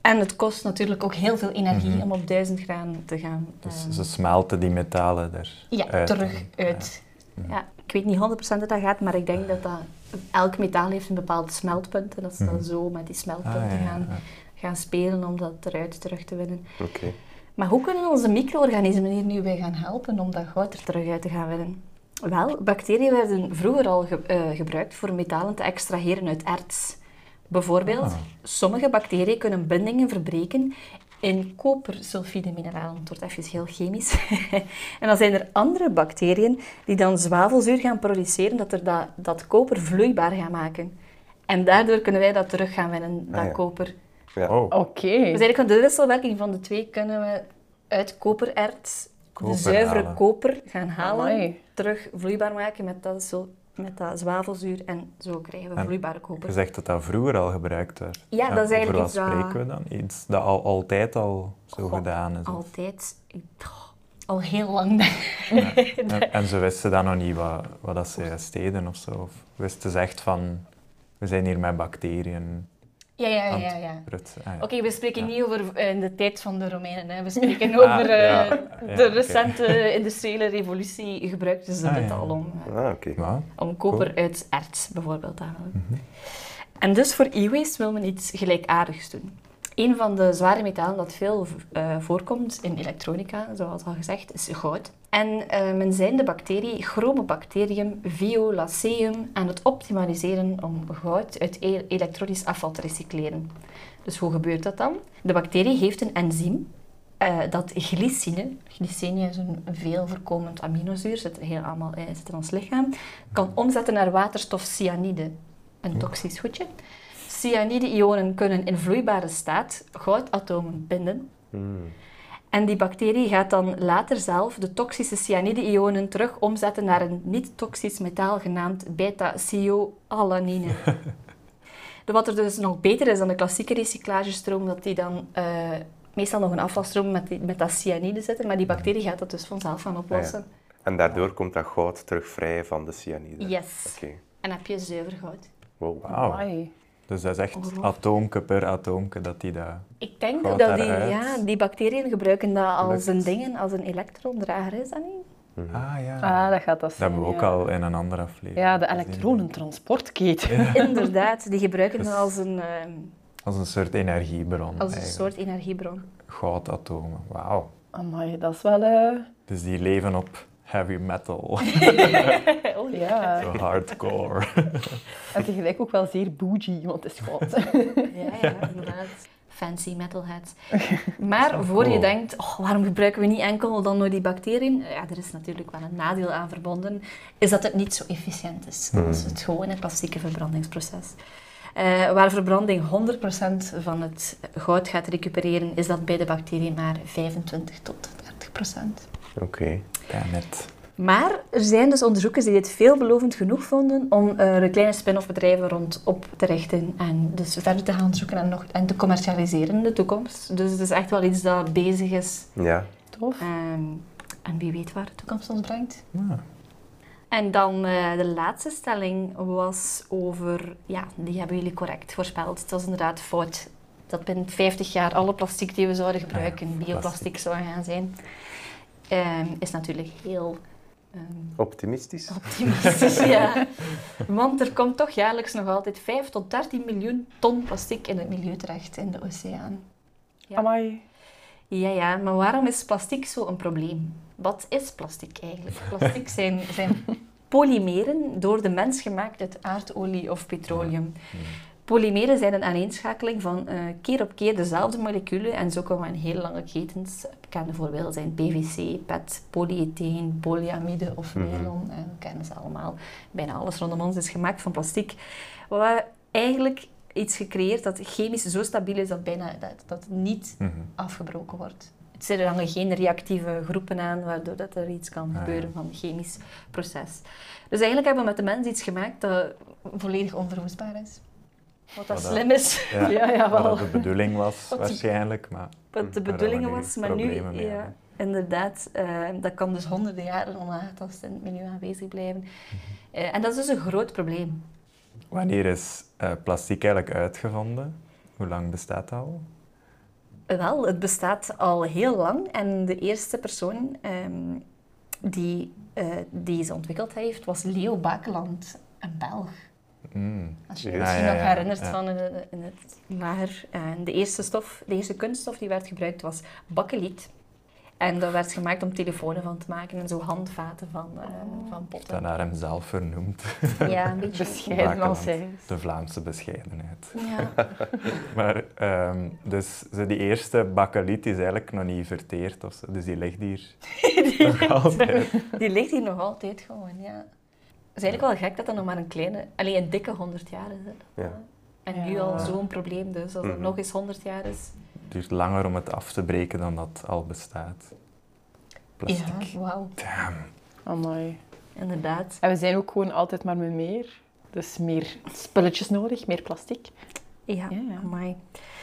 En 0.00 0.18
het 0.18 0.36
kost 0.36 0.64
natuurlijk 0.64 1.04
ook 1.04 1.14
heel 1.14 1.38
veel 1.38 1.50
energie 1.50 1.90
Mhm. 1.90 2.00
om 2.02 2.12
op 2.12 2.26
1000 2.26 2.60
graden 2.60 3.02
te 3.04 3.18
gaan. 3.18 3.46
Dus 3.60 3.82
ehm, 3.82 3.92
ze 3.92 4.04
smelten 4.04 4.60
die 4.60 4.70
metalen 4.70 5.30
er 5.34 5.66
ja, 5.70 5.86
uit. 5.90 6.06
terug 6.06 6.44
uit. 6.56 7.02
Ja. 7.48 7.64
ik 7.86 7.92
weet 7.92 8.04
niet 8.04 8.18
100% 8.18 8.60
dat 8.60 8.68
dat 8.68 8.80
gaat, 8.80 9.00
maar 9.00 9.14
ik 9.14 9.26
denk 9.26 9.48
dat, 9.48 9.62
dat 9.62 9.80
elk 10.30 10.58
metaal 10.58 10.90
heeft 10.90 11.08
een 11.08 11.14
bepaald 11.14 11.52
smeltpunt. 11.52 12.14
En 12.14 12.22
dat 12.22 12.34
ze 12.34 12.44
dan 12.44 12.54
Mhm. 12.54 12.62
zo 12.64 12.88
met 12.90 13.06
die 13.06 13.14
Ah, 13.14 13.20
smeltpunten 13.20 13.60
ja, 13.62 13.72
ja, 13.72 13.86
gaan, 13.88 14.06
ja. 14.08 14.16
gaan 14.54 14.76
spelen 14.76 15.24
om 15.24 15.36
dat 15.38 15.52
eruit 15.62 16.00
terug 16.00 16.24
te 16.24 16.36
winnen. 16.36 16.66
Oké. 16.80 17.12
Maar 17.60 17.68
hoe 17.68 17.80
kunnen 17.80 18.10
onze 18.10 18.28
micro-organismen 18.28 19.10
hier 19.10 19.22
nu 19.22 19.40
bij 19.42 19.56
gaan 19.56 19.72
helpen 19.74 20.18
om 20.20 20.30
dat 20.30 20.44
goud 20.52 20.74
er 20.74 20.84
terug 20.84 21.08
uit 21.08 21.22
te 21.22 21.28
gaan 21.28 21.48
winnen? 21.48 21.82
Wel, 22.22 22.56
bacteriën 22.60 23.12
werden 23.12 23.56
vroeger 23.56 23.88
al 23.88 24.02
ge- 24.06 24.22
eh, 24.26 24.50
gebruikt 24.54 24.94
voor 24.94 25.12
metalen 25.14 25.54
te 25.54 25.62
extraheren 25.62 26.28
uit 26.28 26.42
erts. 26.42 26.96
Bijvoorbeeld, 27.48 28.02
Ah. 28.02 28.14
sommige 28.42 28.88
bacteriën 28.90 29.38
kunnen 29.38 29.66
bindingen 29.66 30.08
verbreken 30.08 30.74
in 31.20 31.52
kopersulfide 31.56 32.52
mineralen. 32.52 32.96
Het 32.98 33.08
wordt 33.08 33.22
even 33.22 33.44
heel 33.50 33.64
chemisch. 33.66 34.14
en 35.00 35.08
dan 35.08 35.16
zijn 35.16 35.32
er 35.32 35.48
andere 35.52 35.90
bacteriën 35.90 36.60
die 36.84 36.96
dan 36.96 37.18
zwavelzuur 37.18 37.78
gaan 37.78 37.98
produceren, 37.98 38.56
dat 38.56 38.72
er 38.72 38.84
dat, 38.84 39.06
dat 39.14 39.46
koper 39.46 39.80
vloeibaar 39.80 40.30
gaan 40.32 40.50
maken. 40.50 40.98
En 41.46 41.64
daardoor 41.64 41.98
kunnen 41.98 42.20
wij 42.20 42.32
dat 42.32 42.48
terug 42.48 42.74
gaan 42.74 42.90
winnen, 42.90 43.26
dat 43.30 43.40
Ah, 43.40 43.46
ja. 43.46 43.50
koper. 43.52 43.94
Ja. 44.34 44.48
Oh, 44.48 44.62
Oké. 44.78 45.00
Dus 45.08 45.18
eigenlijk 45.20 45.56
van 45.56 45.66
de 45.66 45.80
wisselwerking 45.80 46.38
van 46.38 46.50
de 46.50 46.60
twee 46.60 46.86
kunnen 46.86 47.20
we 47.20 47.40
uit 47.88 48.18
kopererts 48.18 49.08
Koper 49.32 49.52
de 49.52 49.58
zuivere 49.58 49.98
halen. 50.02 50.14
koper 50.14 50.60
gaan 50.66 50.88
halen, 50.88 51.24
Amai. 51.32 51.60
terug 51.74 52.08
vloeibaar 52.14 52.52
maken 52.52 52.84
met 52.84 53.02
dat, 53.02 53.22
zul- 53.22 53.52
met 53.74 53.96
dat 53.96 54.18
zwavelzuur 54.18 54.82
en 54.86 55.12
zo 55.18 55.38
krijgen 55.40 55.70
we 55.70 55.76
En 55.76 55.84
vloeibare 55.84 56.14
je 56.14 56.20
koper. 56.20 56.52
zegt 56.52 56.74
dat 56.74 56.86
dat 56.86 57.04
vroeger 57.04 57.36
al 57.38 57.50
gebruikt 57.50 57.98
werd. 57.98 58.24
Ja, 58.28 58.48
dat 58.54 58.64
is 58.64 58.70
eigenlijk 58.70 59.04
iets 59.04 59.14
dat- 59.14 59.26
spreken 59.26 59.58
we 59.58 59.66
dan? 59.66 59.84
Iets 60.00 60.26
dat 60.26 60.42
al, 60.42 60.64
altijd 60.64 61.16
al 61.16 61.54
zo 61.66 61.88
gedaan 61.88 62.36
is? 62.38 62.46
Altijd, 62.46 63.14
al 64.26 64.40
heel 64.40 64.70
lang. 64.70 65.00
en 66.32 66.46
ze 66.46 66.58
wisten 66.58 66.90
dan 66.90 67.04
nog 67.04 67.16
niet 67.16 67.36
wat, 67.36 67.66
wat 67.80 67.94
dat 67.94 68.08
ze 68.08 68.32
steden 68.36 68.86
of 68.86 68.96
zo. 68.96 69.10
Of 69.10 69.30
wisten 69.56 69.90
ze 69.90 69.98
echt 69.98 70.20
van, 70.20 70.58
we 71.18 71.26
zijn 71.26 71.44
hier 71.46 71.58
met 71.58 71.76
bacteriën 71.76 72.68
Ja, 73.20 73.28
ja, 73.28 73.56
ja. 73.56 73.72
Ah, 73.74 73.80
ja. 74.44 74.58
Oké, 74.60 74.82
we 74.82 74.90
spreken 74.90 75.22
Ja. 75.26 75.34
niet 75.34 75.42
over 75.44 75.74
eh, 75.74 75.90
in 75.90 76.00
de 76.00 76.14
tijd 76.14 76.40
van 76.40 76.58
de 76.58 76.68
Romeinen. 76.68 77.08
Hè. 77.16 77.22
We 77.22 77.30
spreken 77.30 77.74
Ah, 77.74 77.76
over 77.78 78.10
eh, 78.10 78.22
ja, 78.22 78.44
ja, 78.86 78.96
de 78.96 79.06
recente 79.06 79.94
industriële 79.94 80.46
revolutie. 80.46 81.28
Gebruikten 81.28 81.74
ze 81.74 81.88
Ah, 81.88 81.94
dit 81.94 82.08
ja. 82.08 82.14
al 82.14 82.28
om, 82.30 82.52
eh, 82.68 82.76
Ah, 82.76 82.90
oké. 82.90 83.14
Wauw. 83.14 83.42
om 83.56 83.76
koper 83.76 84.12
uit 84.14 84.46
erts 84.50 84.88
bijvoorbeeld 84.88 85.36
te 85.36 85.42
halen. 85.42 85.70
Mhm. 85.88 86.00
En 86.78 86.92
dus 86.92 87.14
voor 87.14 87.26
e-waste 87.30 87.82
wil 87.82 87.92
men 87.92 88.04
iets 88.04 88.30
gelijkaardigs 88.34 89.10
doen. 89.10 89.38
Een 89.74 89.96
van 89.96 90.14
de 90.14 90.32
zware 90.32 90.62
metalen 90.62 90.96
dat 90.96 91.12
veel 91.12 91.46
eh, 91.72 91.96
voorkomt 91.98 92.58
in 92.62 92.76
elektronica, 92.76 93.48
zoals 93.54 93.84
al 93.84 93.92
gezegd, 93.92 94.34
is 94.34 94.48
goud. 94.52 94.90
En 95.08 95.48
eh, 95.48 95.72
men 95.74 95.92
zijn 95.92 96.16
de 96.16 96.24
bacterie 96.24 96.82
Chromobacterium 96.82 98.00
violaceum 98.02 99.30
aan 99.32 99.46
het 99.46 99.62
optimaliseren 99.62 100.56
om 100.64 100.86
goud 100.92 101.40
uit 101.40 101.56
e- 101.60 101.84
elektronisch 101.88 102.44
afval 102.44 102.70
te 102.70 102.80
recycleren. 102.80 103.50
Dus 104.02 104.18
hoe 104.18 104.32
gebeurt 104.32 104.62
dat 104.62 104.76
dan? 104.76 104.96
De 105.22 105.32
bacterie 105.32 105.78
heeft 105.78 106.00
een 106.00 106.14
enzym 106.14 106.68
eh, 107.16 107.38
dat 107.50 107.72
glycine, 107.74 108.48
glycine 108.68 109.28
is 109.28 109.36
een 109.36 109.64
veel 109.70 110.06
voorkomend 110.06 110.60
aminozuur, 110.60 111.18
zit 111.18 111.38
heel 111.38 111.62
allemaal 111.62 111.92
in, 111.94 112.16
zit 112.16 112.28
in 112.28 112.34
ons 112.34 112.50
lichaam, 112.50 112.94
kan 113.32 113.52
omzetten 113.54 113.94
naar 113.94 114.10
waterstof 114.10 114.62
cyanide, 114.62 115.30
een 115.80 115.98
toxisch 115.98 116.38
goedje. 116.38 116.66
Cyanide-ionen 117.40 118.34
kunnen 118.34 118.64
in 118.64 118.76
vloeibare 118.76 119.28
staat 119.28 119.84
goudatomen 119.92 120.86
binden. 120.86 121.30
Hmm. 121.50 121.92
En 122.48 122.64
die 122.64 122.76
bacterie 122.76 123.28
gaat 123.28 123.50
dan 123.50 123.78
later 123.78 124.16
zelf 124.16 124.54
de 124.54 124.72
toxische 124.72 125.16
cyanide-ionen 125.16 126.08
terug 126.08 126.38
omzetten 126.38 126.84
naar 126.84 127.02
een 127.02 127.20
niet-toxisch 127.24 127.98
metaal 127.98 128.38
genaamd 128.38 128.96
beta-cyoalanine. 128.96 130.74
De 132.04 132.12
Wat 132.12 132.28
er 132.28 132.34
dus 132.34 132.56
nog 132.56 132.80
beter 132.80 133.08
is 133.08 133.18
dan 133.18 133.28
de 133.28 133.34
klassieke 133.34 133.74
recyclagestroom, 133.74 134.66
dat 134.66 134.82
die 134.82 134.94
dan 134.94 135.28
eh, 135.32 135.70
meestal 136.14 136.40
nog 136.40 136.50
een 136.50 136.58
afvalstroom 136.58 137.10
met, 137.10 137.28
die, 137.28 137.40
met 137.40 137.58
dat 137.58 137.70
cyanide 137.70 138.20
zitten, 138.20 138.46
maar 138.46 138.56
die 138.56 138.66
bacterie 138.66 139.02
gaat 139.02 139.18
dat 139.18 139.30
dus 139.30 139.46
vanzelf 139.46 139.82
gaan 139.82 139.96
oplossen. 139.96 140.44
En 140.82 140.96
daardoor 140.96 141.32
komt 141.32 141.52
dat 141.52 141.66
goud 141.66 142.06
terug 142.06 142.26
vrij 142.26 142.64
van 142.64 142.84
de 142.84 142.92
cyanide. 142.92 143.48
Yes. 143.48 143.94
Oké. 143.96 144.12
En 144.40 144.50
heb 144.50 144.66
je 144.66 144.78
zuiver 144.78 145.12
goud. 145.12 145.50
Wow. 145.76 146.02
Wauw. 146.02 146.68
Dus 147.10 147.22
dat 147.22 147.32
is 147.32 147.38
echt 147.38 147.56
Ongelooflijk. 147.56 147.86
atoomke 147.86 148.40
per 148.42 148.66
atoomke 148.66 149.20
dat 149.20 149.40
die 149.40 149.52
dat... 149.52 149.66
Ik 149.98 150.20
denk 150.20 150.58
dat 150.58 150.76
die, 150.76 150.84
ja, 150.86 151.36
die 151.44 151.56
bacteriën 151.56 152.08
gebruiken 152.08 152.52
dat 152.54 152.76
als 152.76 152.88
Lukt. 152.88 153.06
een 153.06 153.22
ding, 153.22 153.58
als 153.58 153.72
een 153.72 153.82
elektrondrager, 153.82 154.72
is 154.80 154.90
dat 154.90 155.02
niet? 155.02 155.68
Ah 155.72 155.94
ja, 156.04 156.18
Ah, 156.20 156.50
dat 156.50 156.62
gaat 156.62 156.80
dat 156.80 156.90
dat 156.90 156.98
hebben 156.98 157.20
we 157.20 157.26
ook 157.26 157.40
ja. 157.40 157.48
al 157.48 157.68
in 157.68 157.82
een 157.82 157.94
andere 157.94 158.22
aflevering 158.22 158.56
Ja, 158.66 158.78
de 158.78 158.88
elektronentransportketen. 158.90 160.74
Inderdaad, 160.86 161.50
die 161.50 161.58
gebruiken 161.58 161.98
Dus- 161.98 162.08
dat 162.08 162.16
als 162.16 162.36
een, 162.36 162.60
ehm, 162.60 162.90
Als 163.44 163.56
een 163.56 163.66
soort 163.66 163.94
energiebron. 163.94 164.60
als 164.60 164.72
een 164.92 164.98
eigenlijk. 164.98 165.06
soort 165.06 165.36
energiebron. 165.36 166.02
Goudatomen, 166.26 167.18
wauw. 167.28 167.70
Amai, 167.90 168.38
dat 168.38 168.54
is 168.54 168.62
wel... 168.62 168.82
eh, 168.82 169.16
Dus 169.44 169.62
die 169.62 169.78
leven 169.80 170.14
op 170.14 170.46
heavy 170.70 170.96
metal, 170.96 171.60
ja. 172.92 173.42
zo 173.42 173.58
hardcore. 173.58 174.46
En 175.34 175.44
tegelijk 175.44 175.80
ook 175.80 175.90
wel 175.90 176.06
zeer 176.06 176.32
bougie, 176.32 176.80
want 176.82 177.02
het 177.02 177.12
is 177.12 177.18
goud. 177.18 177.50
Ja, 178.14 178.30
ja, 178.42 178.68
inderdaad. 178.68 179.28
Fancy 179.48 179.94
metalheads. 179.94 180.52
Maar 181.18 181.64
voor 181.64 181.88
je 181.88 181.98
denkt, 181.98 182.36
oh, 182.36 182.58
waarom 182.58 182.84
gebruiken 182.84 183.20
we 183.20 183.26
niet 183.26 183.40
enkel 183.40 183.82
dan 183.82 183.98
nog 183.98 184.08
die 184.08 184.20
bacteriën? 184.20 184.84
Ja, 184.90 185.04
er 185.10 185.18
is 185.18 185.32
natuurlijk 185.32 185.70
wel 185.70 185.80
een 185.80 185.96
nadeel 185.96 186.32
aan 186.32 186.48
verbonden, 186.48 187.02
is 187.38 187.50
dat 187.50 187.62
het 187.62 187.74
niet 187.74 187.94
zo 187.94 188.04
efficiënt 188.08 188.66
is 188.66 188.90
als 189.06 189.24
het 189.24 189.40
gewone 189.40 189.78
klassieke 189.78 190.18
verbrandingsproces. 190.18 191.14
Eh, 191.74 192.12
waar 192.12 192.30
verbranding 192.30 192.88
100% 192.88 193.74
van 193.82 194.02
het 194.02 194.38
goud 194.56 194.88
gaat 194.88 195.06
recupereren, 195.06 195.72
is 195.74 195.86
dat 195.86 196.04
bij 196.04 196.16
de 196.16 196.24
bacteriën 196.24 196.74
maar 196.74 196.96
25 197.04 197.78
tot 197.78 198.08
30%. 198.22 199.08
Oké. 199.40 199.80
Maar 200.94 201.40
er 201.50 201.60
zijn 201.60 201.90
dus 201.90 202.02
onderzoekers 202.02 202.44
die 202.44 202.54
dit 202.54 202.70
veelbelovend 202.70 203.34
genoeg 203.34 203.62
vonden 203.62 204.06
om 204.08 204.38
er 204.38 204.62
een 204.62 204.70
kleine 204.70 204.92
spin-off 204.92 205.26
bedrijven 205.26 205.68
rond 205.68 206.02
op 206.04 206.26
te 206.36 206.46
richten 206.46 206.94
en 206.98 207.30
dus 207.34 207.56
verder 207.60 207.82
te 207.82 207.92
gaan 207.92 208.14
zoeken 208.14 208.36
en, 208.36 208.48
nog, 208.48 208.64
en 208.72 208.86
te 208.86 208.96
commercialiseren 208.96 209.74
in 209.74 209.82
de 209.82 209.92
toekomst. 209.92 210.56
Dus 210.56 210.70
het 210.70 210.80
is 210.80 210.90
echt 210.90 211.10
wel 211.10 211.22
iets 211.22 211.42
dat 211.42 211.72
bezig 211.72 212.10
is. 212.10 212.44
Ja. 212.52 212.84
Tof. 213.18 213.40
Ehm, 213.40 213.82
en 214.42 214.58
wie 214.58 214.72
weet 214.72 214.92
waar 214.92 215.04
de 215.04 215.14
toekomst 215.14 215.50
ons 215.50 215.60
brengt. 215.60 216.04
Ja. 216.10 216.38
En 217.28 217.50
dan 217.50 217.84
eh, 217.84 218.16
de 218.16 218.26
laatste 218.26 218.70
stelling 218.70 219.36
was 219.36 220.04
over, 220.08 220.76
ja, 220.86 221.04
die 221.14 221.38
hebben 221.38 221.56
jullie 221.56 221.74
correct 221.74 222.14
voorspeld. 222.14 222.60
Het 222.60 222.70
was 222.70 222.82
inderdaad 222.82 223.20
fout 223.20 223.68
dat 224.06 224.24
binnen 224.24 224.48
50 224.48 224.92
jaar 224.92 225.14
alle 225.14 225.34
plastic 225.34 225.74
die 225.74 225.86
we 225.86 225.94
zouden 225.94 226.20
gebruiken 226.20 226.78
bioplastic 226.78 227.38
zou 227.38 227.56
gaan 227.56 227.84
zijn. 227.84 228.14
Ehm, 229.10 229.46
is 229.58 229.70
natuurlijk 229.70 230.08
heel 230.22 230.56
ehm, 231.14 231.22
Optimistisch. 231.56 232.30
optimistisch, 232.36 233.18
ja. 233.36 233.66
Want 234.26 234.60
er 234.60 234.72
komt 234.72 234.96
toch 234.96 235.10
jaarlijks 235.10 235.52
nog 235.52 235.68
altijd 235.68 235.98
5 235.98 236.28
tot 236.28 236.50
13 236.50 236.82
miljoen 236.86 237.26
ton 237.38 237.62
plastic 237.62 238.06
in 238.06 238.18
het 238.18 238.28
milieu 238.28 238.56
terecht 238.56 238.96
in 238.96 239.10
de 239.10 239.22
oceaan. 239.22 239.80
Ja. 240.36 240.56
Amai. 240.56 241.00
Ja, 241.68 241.88
ja, 241.88 242.16
maar 242.16 242.34
waarom 242.34 242.66
is 242.66 242.84
plastic 242.84 243.24
zo 243.26 243.46
een 243.46 243.56
probleem? 243.56 244.14
Wat 244.34 244.66
is 244.68 244.90
plastic 244.92 245.38
eigenlijk? 245.42 245.76
Plastic 245.88 246.28
zijn, 246.38 246.60
zijn 246.72 247.04
polymeren 247.48 248.40
door 248.40 248.62
de 248.62 248.68
mens 248.68 249.02
gemaakt 249.02 249.40
uit 249.40 249.58
aardolie 249.62 250.30
of 250.30 250.46
petroleum. 250.46 251.12
Polymeren 251.90 252.38
zijn 252.38 252.54
een 252.54 252.62
aaneenschakeling 252.64 253.42
van 253.42 253.68
eh, 253.68 253.78
keer 254.00 254.22
op 254.22 254.32
keer 254.34 254.56
dezelfde 254.56 254.98
moleculen 254.98 255.52
en 255.52 255.70
zo 255.70 255.82
komen 255.82 256.08
we 256.10 256.14
in 256.16 256.20
heel 256.22 256.40
lange 256.40 256.62
ketens. 256.62 257.26
Bekende 257.40 257.72
voorbeelden 257.74 258.12
zijn 258.12 258.34
PVC, 258.34 259.06
PET, 259.06 259.42
polyetheen, 259.50 260.38
polyamide 260.40 261.12
of 261.14 261.34
Mhm. 261.34 261.44
nylon. 261.50 261.90
Eh, 261.90 261.96
we 261.96 262.18
kennen 262.18 262.44
ze 262.44 262.54
allemaal. 262.54 262.94
Bijna 263.30 263.52
alles 263.54 263.78
rondom 263.78 264.00
ons 264.00 264.16
is 264.16 264.28
gemaakt 264.28 264.62
van 264.62 264.72
plastic. 264.72 265.14
We 265.68 265.76
hebben 265.76 266.04
eigenlijk 266.30 266.86
iets 267.12 267.36
gecreëerd 267.36 267.82
dat 267.82 267.98
chemisch 268.02 268.42
zo 268.44 268.62
stabiel 268.62 268.96
is 268.96 269.08
dat, 269.08 269.24
bijna, 269.24 269.52
dat, 269.60 269.82
dat 269.86 270.04
niet 270.08 270.54
Mhm. 270.58 270.70
afgebroken 270.94 271.58
wordt. 271.58 271.92
Het 272.12 272.24
zitten 272.24 272.46
hangen 272.46 272.68
geen 272.68 272.94
reactieve 272.94 273.60
groepen 273.64 274.00
aan, 274.00 274.22
waardoor 274.24 274.56
dat 274.56 274.74
er 274.74 274.88
iets 274.88 275.08
kan 275.08 275.28
Ah, 275.28 275.34
ja. 275.34 275.38
gebeuren 275.40 275.72
van 275.72 275.86
een 275.86 275.94
chemisch 275.94 276.36
proces. 276.70 277.20
Dus 277.68 277.78
eigenlijk 277.80 278.04
hebben 278.06 278.22
we 278.24 278.28
met 278.30 278.36
de 278.36 278.42
mens 278.42 278.66
iets 278.66 278.82
gemaakt 278.82 279.20
dat 279.20 279.46
volledig 279.96 280.34
onverwoestbaar 280.34 281.00
is. 281.02 281.20
Wat 281.96 282.06
dat 282.06 282.22
Wat 282.22 282.32
slim 282.32 282.50
is, 282.50 282.88
Ja, 282.92 283.08
Ja, 283.08 283.50
wat 283.50 283.78
de 283.78 283.84
bedoeling 283.84 284.36
was, 284.36 284.68
Wat 284.68 284.78
die- 284.78 284.88
waarschijnlijk. 284.88 285.48
Maar 285.50 285.68
wat 285.90 286.14
de 286.14 286.22
bedoeling 286.22 286.70
was. 286.70 286.96
Maar 286.96 287.14
nu, 287.14 287.42
mee 287.42 287.66
ja, 287.66 287.92
inderdaad, 288.16 288.88
eh, 288.92 289.28
dat 289.40 289.54
kan 289.54 289.72
dus 289.74 289.84
honderden 289.84 290.24
jaren 290.24 290.56
onaangetast 290.56 291.22
in 291.22 291.32
het 291.32 291.42
milieu 291.42 291.66
aanwezig 291.66 292.08
blijven. 292.08 292.44
Eh, 293.10 293.34
en 293.34 293.42
dat 293.42 293.50
is 293.50 293.56
dus 293.56 293.68
een 293.68 293.80
groot 293.80 294.12
probleem. 294.12 294.62
Wanneer 295.28 295.66
is 295.66 296.04
eh, 296.16 296.32
plastic 296.44 296.84
eigenlijk 296.84 297.14
uitgevonden? 297.14 297.96
Hoe 298.36 298.46
lang 298.46 298.70
bestaat 298.70 299.08
dat 299.08 299.18
al? 299.18 299.40
Wel, 300.46 300.86
het 300.86 300.98
bestaat 300.98 301.58
al 301.58 301.82
heel 301.82 302.16
lang 302.16 302.46
en 302.48 302.84
de 302.84 302.98
eerste 302.98 303.38
persoon 303.38 303.96
ehm, 304.00 304.58
die 305.20 305.72
eh, 305.92 306.06
deze 306.30 306.74
ontwikkeld 306.74 307.12
heeft 307.14 307.44
was 307.44 307.62
Leo 307.62 307.96
Bakeland, 307.96 308.78
een 308.98 309.14
Belg. 309.18 309.50
Mm. 310.12 310.56
Als 310.68 310.82
je 310.82 310.90
je 310.90 310.96
Ja, 310.96 311.02
misschien 311.02 311.24
ja, 311.24 311.32
nog 311.32 311.42
herinnert 311.42 311.78
ja. 311.78 311.90
van 311.90 312.08
in, 312.08 312.18
in 312.50 312.62
het 312.62 312.96
lager. 313.06 313.64
En 313.70 314.04
de 314.04 314.12
eerste 314.12 314.42
stof, 314.42 314.82
de 314.86 314.94
eerste 314.94 315.14
kunststof 315.14 315.58
die 315.58 315.68
werd 315.68 315.86
gebruikt 315.86 316.22
was 316.22 316.40
bakkeliet. 316.66 317.28
En 317.96 318.18
dat 318.18 318.32
werd 318.32 318.52
gemaakt 318.52 318.82
om 318.82 318.94
telefoons 318.94 319.38
van 319.42 319.58
te 319.58 319.66
maken 319.68 319.98
en 320.00 320.08
zo 320.08 320.20
handvaten 320.20 320.88
van, 320.92 321.10
eh, 321.20 321.24
van 321.68 321.86
Dat 321.88 321.88
potten. 321.88 322.22
naar 322.22 322.38
hem 322.38 322.54
zelf 322.54 322.84
vernoemd. 322.84 323.42
Ja, 323.88 324.10
een 324.10 324.18
beetje. 324.20 324.44
Bescheiden 324.44 325.00
als 325.00 325.24
hij 325.24 325.48
is. 325.58 325.66
De 325.66 325.78
Vlaamse 325.78 326.20
bescheidenheid. 326.22 327.14
Ja. 327.16 327.66
Maar 328.36 328.64
ehm, 328.74 329.28
dus 329.42 329.84
die 329.90 330.16
eerste 330.18 330.64
bakkeliet 330.74 331.26
is 331.26 331.36
eigenlijk 331.36 331.72
nog 331.72 331.84
niet 331.84 332.06
verteerd 332.06 332.64
of 332.64 332.72
zo. 332.74 332.86
Dus 332.92 333.04
die 333.04 333.16
ligt 333.16 333.38
hier 333.40 333.76
nog 334.60 334.68
altijd. 334.84 335.32
Die 335.58 335.70
ligt 335.70 335.90
hier 335.90 336.02
nog 336.02 336.18
altijd 336.20 336.60
gewoon, 336.60 337.00
ja. 337.00 337.24
Het 337.92 338.02
is 338.02 338.08
eigenlijk 338.10 338.40
wel 338.40 338.48
gek 338.48 338.56
dat 338.56 338.66
dat 338.66 338.74
nog 338.74 338.84
maar 338.84 338.96
een 338.96 339.06
kleine, 339.08 339.46
alleen 339.56 339.82
een 339.82 339.90
dikke 339.90 340.10
100 340.10 340.48
jaar 340.50 340.70
is. 340.70 340.84
Hè. 341.14 341.22
Ja. 341.22 341.40
En 341.82 342.04
nu 342.04 342.18
al 342.20 342.38
zo'n 342.38 342.66
probleem, 342.66 343.12
dus 343.12 343.22
als 343.36 343.46
het 343.46 343.54
Mhm. 343.54 343.62
nog 343.62 343.78
eens 343.78 343.90
100 343.90 344.22
jaar 344.22 344.44
is. 344.46 344.70
Het 345.02 345.12
duurt 345.12 345.30
langer 345.30 345.66
om 345.66 345.74
het 345.74 345.92
af 345.92 346.12
te 346.12 346.22
breken 346.24 346.58
dan 346.58 346.74
dat 346.74 347.02
al 347.06 347.26
bestaat. 347.26 347.92
Plastic. 348.96 349.42
Ja, 349.42 349.58
wauw, 349.58 349.88
Damn. 349.94 350.36
Amai. 350.82 351.38
inderdaad. 351.72 352.36
En 352.40 352.50
we 352.50 352.56
zijn 352.56 352.76
ook 352.76 352.90
gewoon 352.90 353.12
altijd 353.12 353.44
maar 353.44 353.56
met 353.56 353.70
meer. 353.72 354.20
Dus 354.50 354.78
meer 354.78 355.16
spulletjes 355.32 355.90
nodig, 355.90 356.26
meer 356.26 356.42
plastic. 356.42 356.88
Ja, 357.56 357.66
Ja, 357.70 357.96
amai. 358.04 358.36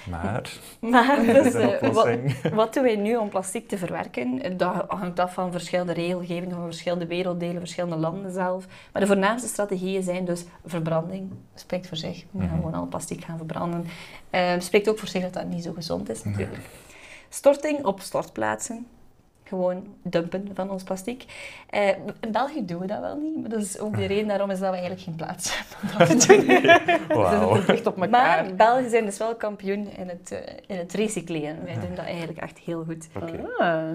Maar, 0.09 0.51
Maar 0.79 1.23
dus, 1.43 1.53
eh, 1.53 1.91
wat, 1.91 2.09
wat 2.53 2.73
doen 2.73 2.83
wij 2.83 2.95
nu 2.95 3.15
om 3.15 3.29
plastic 3.29 3.67
te 3.67 3.77
verwerken? 3.77 4.57
Dat 4.57 4.85
hangt 4.87 5.19
af 5.19 5.33
van 5.33 5.51
verschillende 5.51 5.93
regelgevingen 5.93 6.55
van 6.55 6.65
verschillende 6.65 7.05
werelddelen, 7.07 7.59
verschillende 7.59 7.95
landen 7.95 8.31
zelf. 8.31 8.65
Maar 8.93 9.01
de 9.01 9.07
voornaamste 9.07 9.47
strategieën 9.47 10.03
zijn 10.03 10.25
dus 10.25 10.45
verbranding. 10.65 11.31
Spreekt 11.55 11.87
voor 11.87 11.97
zich. 11.97 12.23
We 12.31 12.39
gaan 12.39 12.47
Mhm. 12.47 12.55
gewoon 12.55 12.73
al 12.73 12.85
plastic 12.87 13.23
gaan 13.23 13.37
verbranden. 13.37 13.85
Eh, 14.29 14.51
spreekt 14.59 14.89
ook 14.89 14.99
voor 14.99 15.07
zich 15.07 15.21
dat 15.21 15.33
dat 15.33 15.45
niet 15.47 15.63
zo 15.63 15.71
gezond 15.73 16.09
is 16.09 16.23
natuurlijk. 16.23 16.57
Storting 17.29 17.85
op 17.85 17.99
stortplaatsen. 18.01 18.87
Gewoon 19.47 19.95
dumpen 20.01 20.49
van 20.53 20.69
ons 20.69 20.83
plastic. 20.83 21.25
Eh, 21.69 21.87
in 22.19 22.31
België 22.31 22.65
doen 22.65 22.79
we 22.79 22.87
dat 22.87 22.99
wel 22.99 23.17
niet. 23.17 23.41
Maar 23.41 23.49
dat 23.49 23.61
is 23.61 23.79
ook 23.79 23.95
de 23.95 24.05
reden 24.13 24.27
daarom 24.27 24.49
is 24.49 24.59
dat 24.59 24.69
we 24.69 24.75
eigenlijk 24.75 25.03
geen 25.03 25.15
plaats 25.15 25.51
hebben 25.57 25.91
om 25.91 26.07
dat 26.07 26.19
te 26.27 26.35
doen. 27.39 27.65
Ligt 27.67 27.85
op 27.85 28.01
elkaar. 28.01 28.09
Maar 28.45 28.55
Belgen 28.55 28.89
zijn 28.89 29.05
dus 29.05 29.17
wel 29.17 29.35
kampioen 29.35 29.89
in 29.97 30.07
het, 30.07 30.31
eh, 30.31 30.53
in 30.67 30.77
het 30.77 30.93
recycleren. 30.93 31.63
Wij 31.63 31.79
doen 31.79 31.95
dat 31.95 32.05
eigenlijk 32.05 32.39
echt 32.39 32.57
heel 32.57 32.83
goed. 32.83 33.07
Ah. 33.57 33.91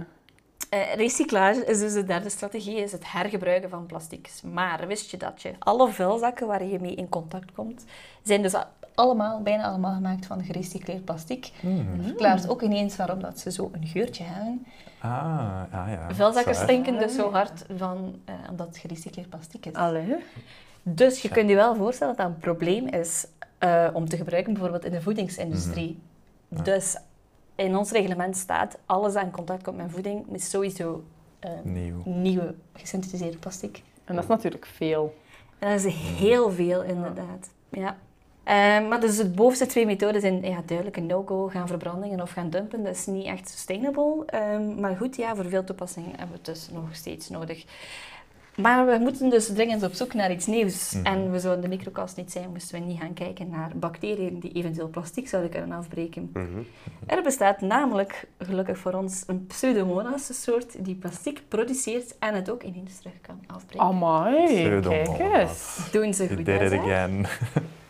Eh, 0.72 0.94
recyclage 0.94 1.64
is 1.64 1.78
dus 1.78 1.92
de 1.92 2.04
derde 2.04 2.28
strategie, 2.28 2.76
is 2.76 2.92
het 2.92 3.12
hergebruiken 3.12 3.70
van 3.70 3.86
plastics. 3.86 4.42
Maar 4.42 4.86
wist 4.86 5.10
je 5.10 5.16
dat 5.16 5.42
je 5.42 5.52
alle 5.58 5.88
vuilzakken 5.88 6.46
waar 6.46 6.64
je 6.64 6.80
mee 6.80 6.94
in 6.94 7.08
contact 7.08 7.52
komt, 7.52 7.84
zijn 8.22 8.42
dus 8.42 8.54
allemaal, 8.94 9.42
bijna 9.42 9.64
allemaal 9.64 9.94
gemaakt 9.94 10.26
van 10.26 10.44
gerecycleerd 10.44 11.04
plastic. 11.04 11.50
Mm. 11.60 12.02
Verklaart 12.02 12.48
ook 12.48 12.62
ineens 12.62 12.96
waarom 12.96 13.20
dat 13.20 13.38
ze 13.38 13.50
zo 13.50 13.70
een 13.72 13.86
geurtje 13.86 14.24
hebben. 14.24 14.66
Ah, 14.98 15.62
ah 15.70 15.88
ja. 15.88 16.14
Vuilzakken 16.14 16.54
stinken 16.54 16.98
dus 16.98 17.14
zo 17.14 17.30
hard 17.30 17.64
van, 17.76 18.14
eh, 18.24 18.34
omdat 18.50 18.66
het 18.66 18.76
gerecycleerd 18.76 19.28
plastic 19.28 19.66
is. 19.66 19.72
Allee. 19.72 20.16
Dus 20.82 21.22
je 21.22 21.28
kunt 21.28 21.48
je 21.48 21.54
wel 21.54 21.74
voorstellen 21.74 22.16
dat 22.16 22.26
dat 22.26 22.34
een 22.34 22.40
probleem 22.40 22.86
is 22.86 23.26
eh, 23.58 23.88
om 23.92 24.08
te 24.08 24.16
gebruiken 24.16 24.52
bijvoorbeeld 24.52 24.84
in 24.84 24.90
de 24.92 25.02
voedingsindustrie. 25.02 25.98
Ja. 26.48 26.62
Dus 26.62 26.96
in 27.54 27.76
ons 27.76 27.90
reglement 27.90 28.36
staat, 28.36 28.78
alles 28.86 29.12
dat 29.12 29.22
in 29.22 29.30
contact 29.30 29.62
komt 29.62 29.76
met 29.76 29.90
voeding 29.90 30.34
is 30.34 30.50
sowieso 30.50 31.04
eh, 31.38 31.50
Nieuw. 31.62 32.02
nieuwe 32.04 32.54
gesynthetiseerde 32.72 33.36
plastic. 33.36 33.82
En 34.04 34.14
dat 34.14 34.24
is 34.24 34.30
natuurlijk 34.30 34.66
veel. 34.66 35.14
En 35.58 35.70
dat 35.70 35.84
is 35.84 35.94
heel 35.94 36.50
veel 36.50 36.82
inderdaad. 36.82 37.50
Ja. 37.68 37.96
Eh, 38.44 38.88
maar 38.88 39.00
dus 39.00 39.16
de 39.16 39.28
bovenste 39.28 39.66
twee 39.66 39.86
methoden 39.86 40.20
zijn 40.20 40.42
ja, 40.42 40.62
duidelijk 40.66 40.96
een 40.96 41.06
no-go, 41.06 41.48
gaan 41.48 41.66
verbrandingen 41.66 42.20
of 42.20 42.30
gaan 42.30 42.50
dumpen. 42.50 42.82
Dat 42.82 42.94
is 42.94 43.06
niet 43.06 43.26
echt 43.26 43.48
sustainable. 43.48 44.22
Ehm, 44.26 44.80
maar 44.80 44.96
goed, 44.96 45.16
ja, 45.16 45.34
voor 45.34 45.48
veel 45.48 45.64
toepassingen 45.64 46.10
hebben 46.10 46.28
we 46.28 46.34
het 46.36 46.44
dus 46.44 46.68
nog 46.72 46.84
steeds 46.92 47.28
nodig. 47.28 47.64
Maar 48.56 48.86
we 48.86 48.98
moeten 49.00 49.30
dus 49.30 49.46
dringend 49.46 49.82
op 49.82 49.92
zoek 49.92 50.14
naar 50.14 50.32
iets 50.32 50.46
nieuws. 50.46 50.92
Mhm. 50.92 51.06
En 51.06 51.30
we 51.30 51.38
zouden 51.38 51.62
de 51.62 51.68
microkast 51.68 52.16
niet 52.16 52.32
zijn, 52.32 52.50
moesten 52.52 52.80
we 52.80 52.86
niet 52.86 53.00
gaan 53.00 53.14
kijken 53.14 53.50
naar 53.50 53.70
bacteriën 53.74 54.38
die 54.40 54.52
eventueel 54.52 54.88
plastic 54.88 55.28
zouden 55.28 55.50
kunnen 55.50 55.72
afbreken. 55.72 56.30
Mhm. 56.32 56.62
Er 57.06 57.22
bestaat 57.22 57.60
namelijk, 57.60 58.28
gelukkig 58.38 58.78
voor 58.78 58.92
ons, 58.92 59.24
een 59.26 59.46
pseudomonas 59.46 60.42
soort 60.42 60.84
die 60.84 60.94
plastic 60.94 61.42
produceert 61.48 62.18
en 62.18 62.34
het 62.34 62.50
ook 62.50 62.62
ineens 62.62 62.98
terug 62.98 63.20
kan 63.20 63.40
afbreken. 63.46 63.86
Amai, 63.86 64.44
Pseudomonas. 64.44 65.16
kijk 65.16 65.34
eens. 65.34 65.88
Doen 65.92 66.14
ze 66.14 66.28
goed, 66.28 66.44
did 66.44 66.60
hè, 66.60 67.08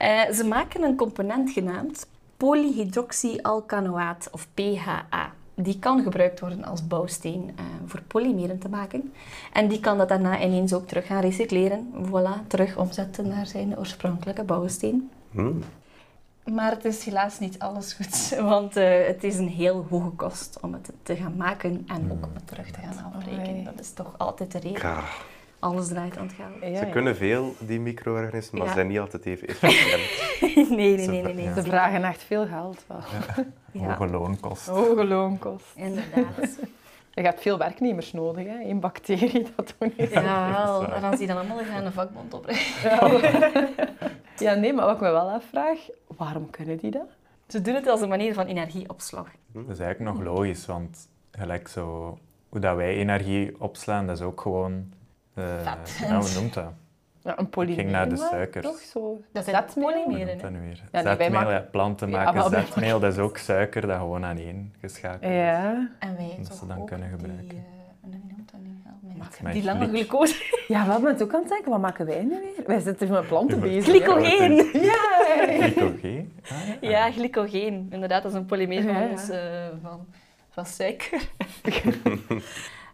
Eh, 0.00 0.30
ze 0.32 0.44
maken 0.44 0.82
een 0.82 0.96
component 0.96 1.50
genaamd 1.50 2.06
polyhydroxyalkanoaat 2.36 4.28
of 4.32 4.48
PHA. 4.54 5.32
Die 5.54 5.78
kan 5.78 6.02
gebruikt 6.02 6.40
worden 6.40 6.64
als 6.64 6.86
bouwsteen 6.86 7.52
eh, 7.56 7.64
voor 7.86 8.02
polymeren 8.02 8.58
te 8.58 8.68
maken. 8.68 9.12
En 9.52 9.68
die 9.68 9.80
kan 9.80 9.98
dat 9.98 10.08
daarna 10.08 10.42
ineens 10.42 10.72
ook 10.72 10.86
terug 10.86 11.06
gaan 11.06 11.20
recycleren. 11.20 11.92
Voilà, 12.06 12.46
terug 12.46 12.76
omzetten 12.76 13.28
naar 13.28 13.46
zijn 13.46 13.78
oorspronkelijke 13.78 14.44
bouwsteen. 14.44 15.10
Hmm. 15.30 15.62
Maar 16.44 16.70
het 16.70 16.84
is 16.84 17.04
helaas 17.04 17.38
niet 17.38 17.58
alles 17.58 17.92
goed, 17.92 18.34
want 18.52 18.76
eh, 18.76 19.06
het 19.06 19.24
is 19.24 19.36
een 19.36 19.48
heel 19.48 19.86
hoge 19.90 20.10
kost 20.10 20.58
om 20.60 20.72
het 20.72 20.92
te 21.02 21.16
gaan 21.16 21.36
maken 21.36 21.84
en 21.86 22.12
ook 22.12 22.26
om 22.26 22.34
het 22.34 22.46
terug 22.46 22.70
te 22.70 22.80
gaan 22.80 23.12
afbreken. 23.12 23.48
Amai. 23.48 23.64
Dat 23.64 23.80
is 23.80 23.92
toch 23.92 24.14
altijd 24.16 24.52
de 24.52 24.58
reden. 24.58 24.80
Alles 25.60 25.88
draait 25.88 26.16
aan 26.18 26.26
het 26.26 26.34
geld. 26.34 26.72
Ja, 26.72 26.78
Ze 26.78 26.86
ja. 26.86 26.90
kunnen 26.92 27.16
veel, 27.16 27.54
die 27.58 27.80
micro-organismen, 27.80 28.58
maar 28.58 28.66
Ja. 28.68 28.72
ze 28.72 28.78
zijn 28.78 28.90
niet 28.90 28.98
altijd 29.00 29.26
even 29.26 29.48
efficiënt. 29.48 30.38
nee, 30.78 30.96
nee, 30.96 31.22
nee, 31.22 31.34
nee. 31.34 31.52
Ze 31.54 31.62
vragen 31.62 32.04
echt 32.04 32.22
veel 32.22 32.46
geld 32.46 32.84
wel. 32.86 33.00
Ja, 33.72 33.82
Hoge 33.96 34.06
loonkost. 34.10 34.66
Hoge 34.66 35.04
loonkost. 35.04 35.72
inderdaad. 35.74 36.58
Je 37.14 37.22
hebt 37.22 37.40
veel 37.40 37.58
werknemers 37.58 38.12
nodig, 38.12 38.46
hè. 38.46 38.60
Eén 38.68 38.80
bacterie, 38.80 39.46
dat 39.56 39.74
doen 39.78 39.92
niet. 39.96 40.10
Ja, 40.10 40.50
wel. 40.64 40.80
waar. 40.80 40.92
En 40.92 41.02
als 41.04 41.18
die 41.18 41.26
dan 41.26 41.36
allemaal 41.36 41.58
gaan 41.58 41.84
een 41.84 41.92
vakbond 41.92 42.34
oprichten. 42.34 42.90
Ja, 44.38 44.54
nee, 44.54 44.72
maar 44.72 44.84
wat 44.86 44.94
ik 44.94 45.00
me 45.00 45.10
wel 45.10 45.30
afvraag, 45.30 45.78
waarom 46.16 46.50
kunnen 46.50 46.76
die 46.76 46.90
dat? 46.90 47.08
Ze 47.48 47.60
doen 47.62 47.74
het 47.74 47.86
als 47.86 48.00
een 48.00 48.08
manier 48.08 48.34
van 48.34 48.46
energieopslag. 48.46 49.26
Dat 49.52 49.68
is 49.68 49.78
eigenlijk 49.78 50.16
nog 50.16 50.26
logisch, 50.26 50.66
want 50.66 51.08
gelijk 51.30 51.68
zo, 51.68 52.18
hoe 52.48 52.60
dat 52.60 52.76
wij 52.76 52.94
energie 52.94 53.60
opslaan, 53.60 54.06
dat 54.06 54.16
is 54.16 54.22
ook 54.22 54.40
gewoon... 54.40 54.92
eh, 55.40 55.72
Vet. 55.72 55.98
ja, 56.08 56.18
hoe 56.20 56.28
noemt 56.40 56.54
dat? 56.54 56.72
Ja, 57.22 57.38
een 57.38 57.48
polymeer. 57.48 57.78
ging 57.78 57.90
naar 57.90 58.08
de 58.08 58.16
suikers. 58.16 58.66
Toch 58.66 58.78
zo? 58.78 59.20
Dat 59.32 59.44
zijn 59.44 59.64
polymeren. 59.74 60.26
noemt 60.26 60.40
dat 60.40 60.50
hè. 60.50 60.50
nu 60.50 60.60
weer? 60.60 60.82
Ja, 60.82 60.88
nee, 60.92 61.02
wij 61.02 61.12
zetmeel, 61.16 61.30
maken- 61.40 61.52
ja, 61.54 61.60
planten 61.70 62.10
maken 62.10 62.50
zetmeel, 62.50 63.00
dat 63.00 63.12
is 63.12 63.18
ook 63.18 63.36
suiker 63.36 63.86
dat 63.86 63.96
gewoon 63.96 64.24
aan 64.24 64.36
één 64.38 64.74
geschakeld 64.80 65.22
is. 65.22 65.28
Ja. 65.36 65.88
En 65.98 66.16
wij 66.16 66.34
Dat 66.38 66.48
toch 66.48 66.58
ze 66.58 66.66
dan 66.66 66.78
ook 66.80 66.86
kunnen 66.86 67.08
die, 67.08 67.18
gebruiken. 67.18 67.56
eh, 67.56 67.62
hoe 68.00 68.10
noemt 68.10 68.50
dat 68.50 68.60
nu? 68.60 68.68
Help 68.84 68.96
mij. 69.02 69.42
Met 69.42 69.52
Die 69.52 69.64
lange 69.64 69.88
glucose. 69.88 70.34
Ja, 70.68 70.86
wel, 70.86 71.00
maar 71.00 71.12
ook 71.22 71.34
aan 71.34 71.40
het 71.40 71.48
denken, 71.48 71.70
wat 71.70 71.80
maken 71.80 72.06
wij 72.06 72.22
nu 72.22 72.28
weer? 72.28 72.66
Wij 72.66 72.80
zitten 72.80 73.08
met 73.10 73.26
planten 73.26 73.60
bezig. 73.60 73.84
Glycogeen. 73.84 74.54
Ja! 74.72 75.58
Glycogeen? 75.58 76.32
Ah, 76.50 76.58
ja. 76.80 76.90
Ja, 76.90 77.10
glycogeen. 77.12 77.88
Inderdaad, 77.90 78.22
dat 78.22 78.32
is 78.32 78.38
een 78.38 78.46
polymeer 78.46 78.82
van, 78.82 78.92
Ja, 78.92 79.00
ja. 79.00 79.08
ons, 79.08 79.28
eh, 79.28 79.40
van, 79.82 80.06
van 80.50 80.66
suiker. 80.66 81.22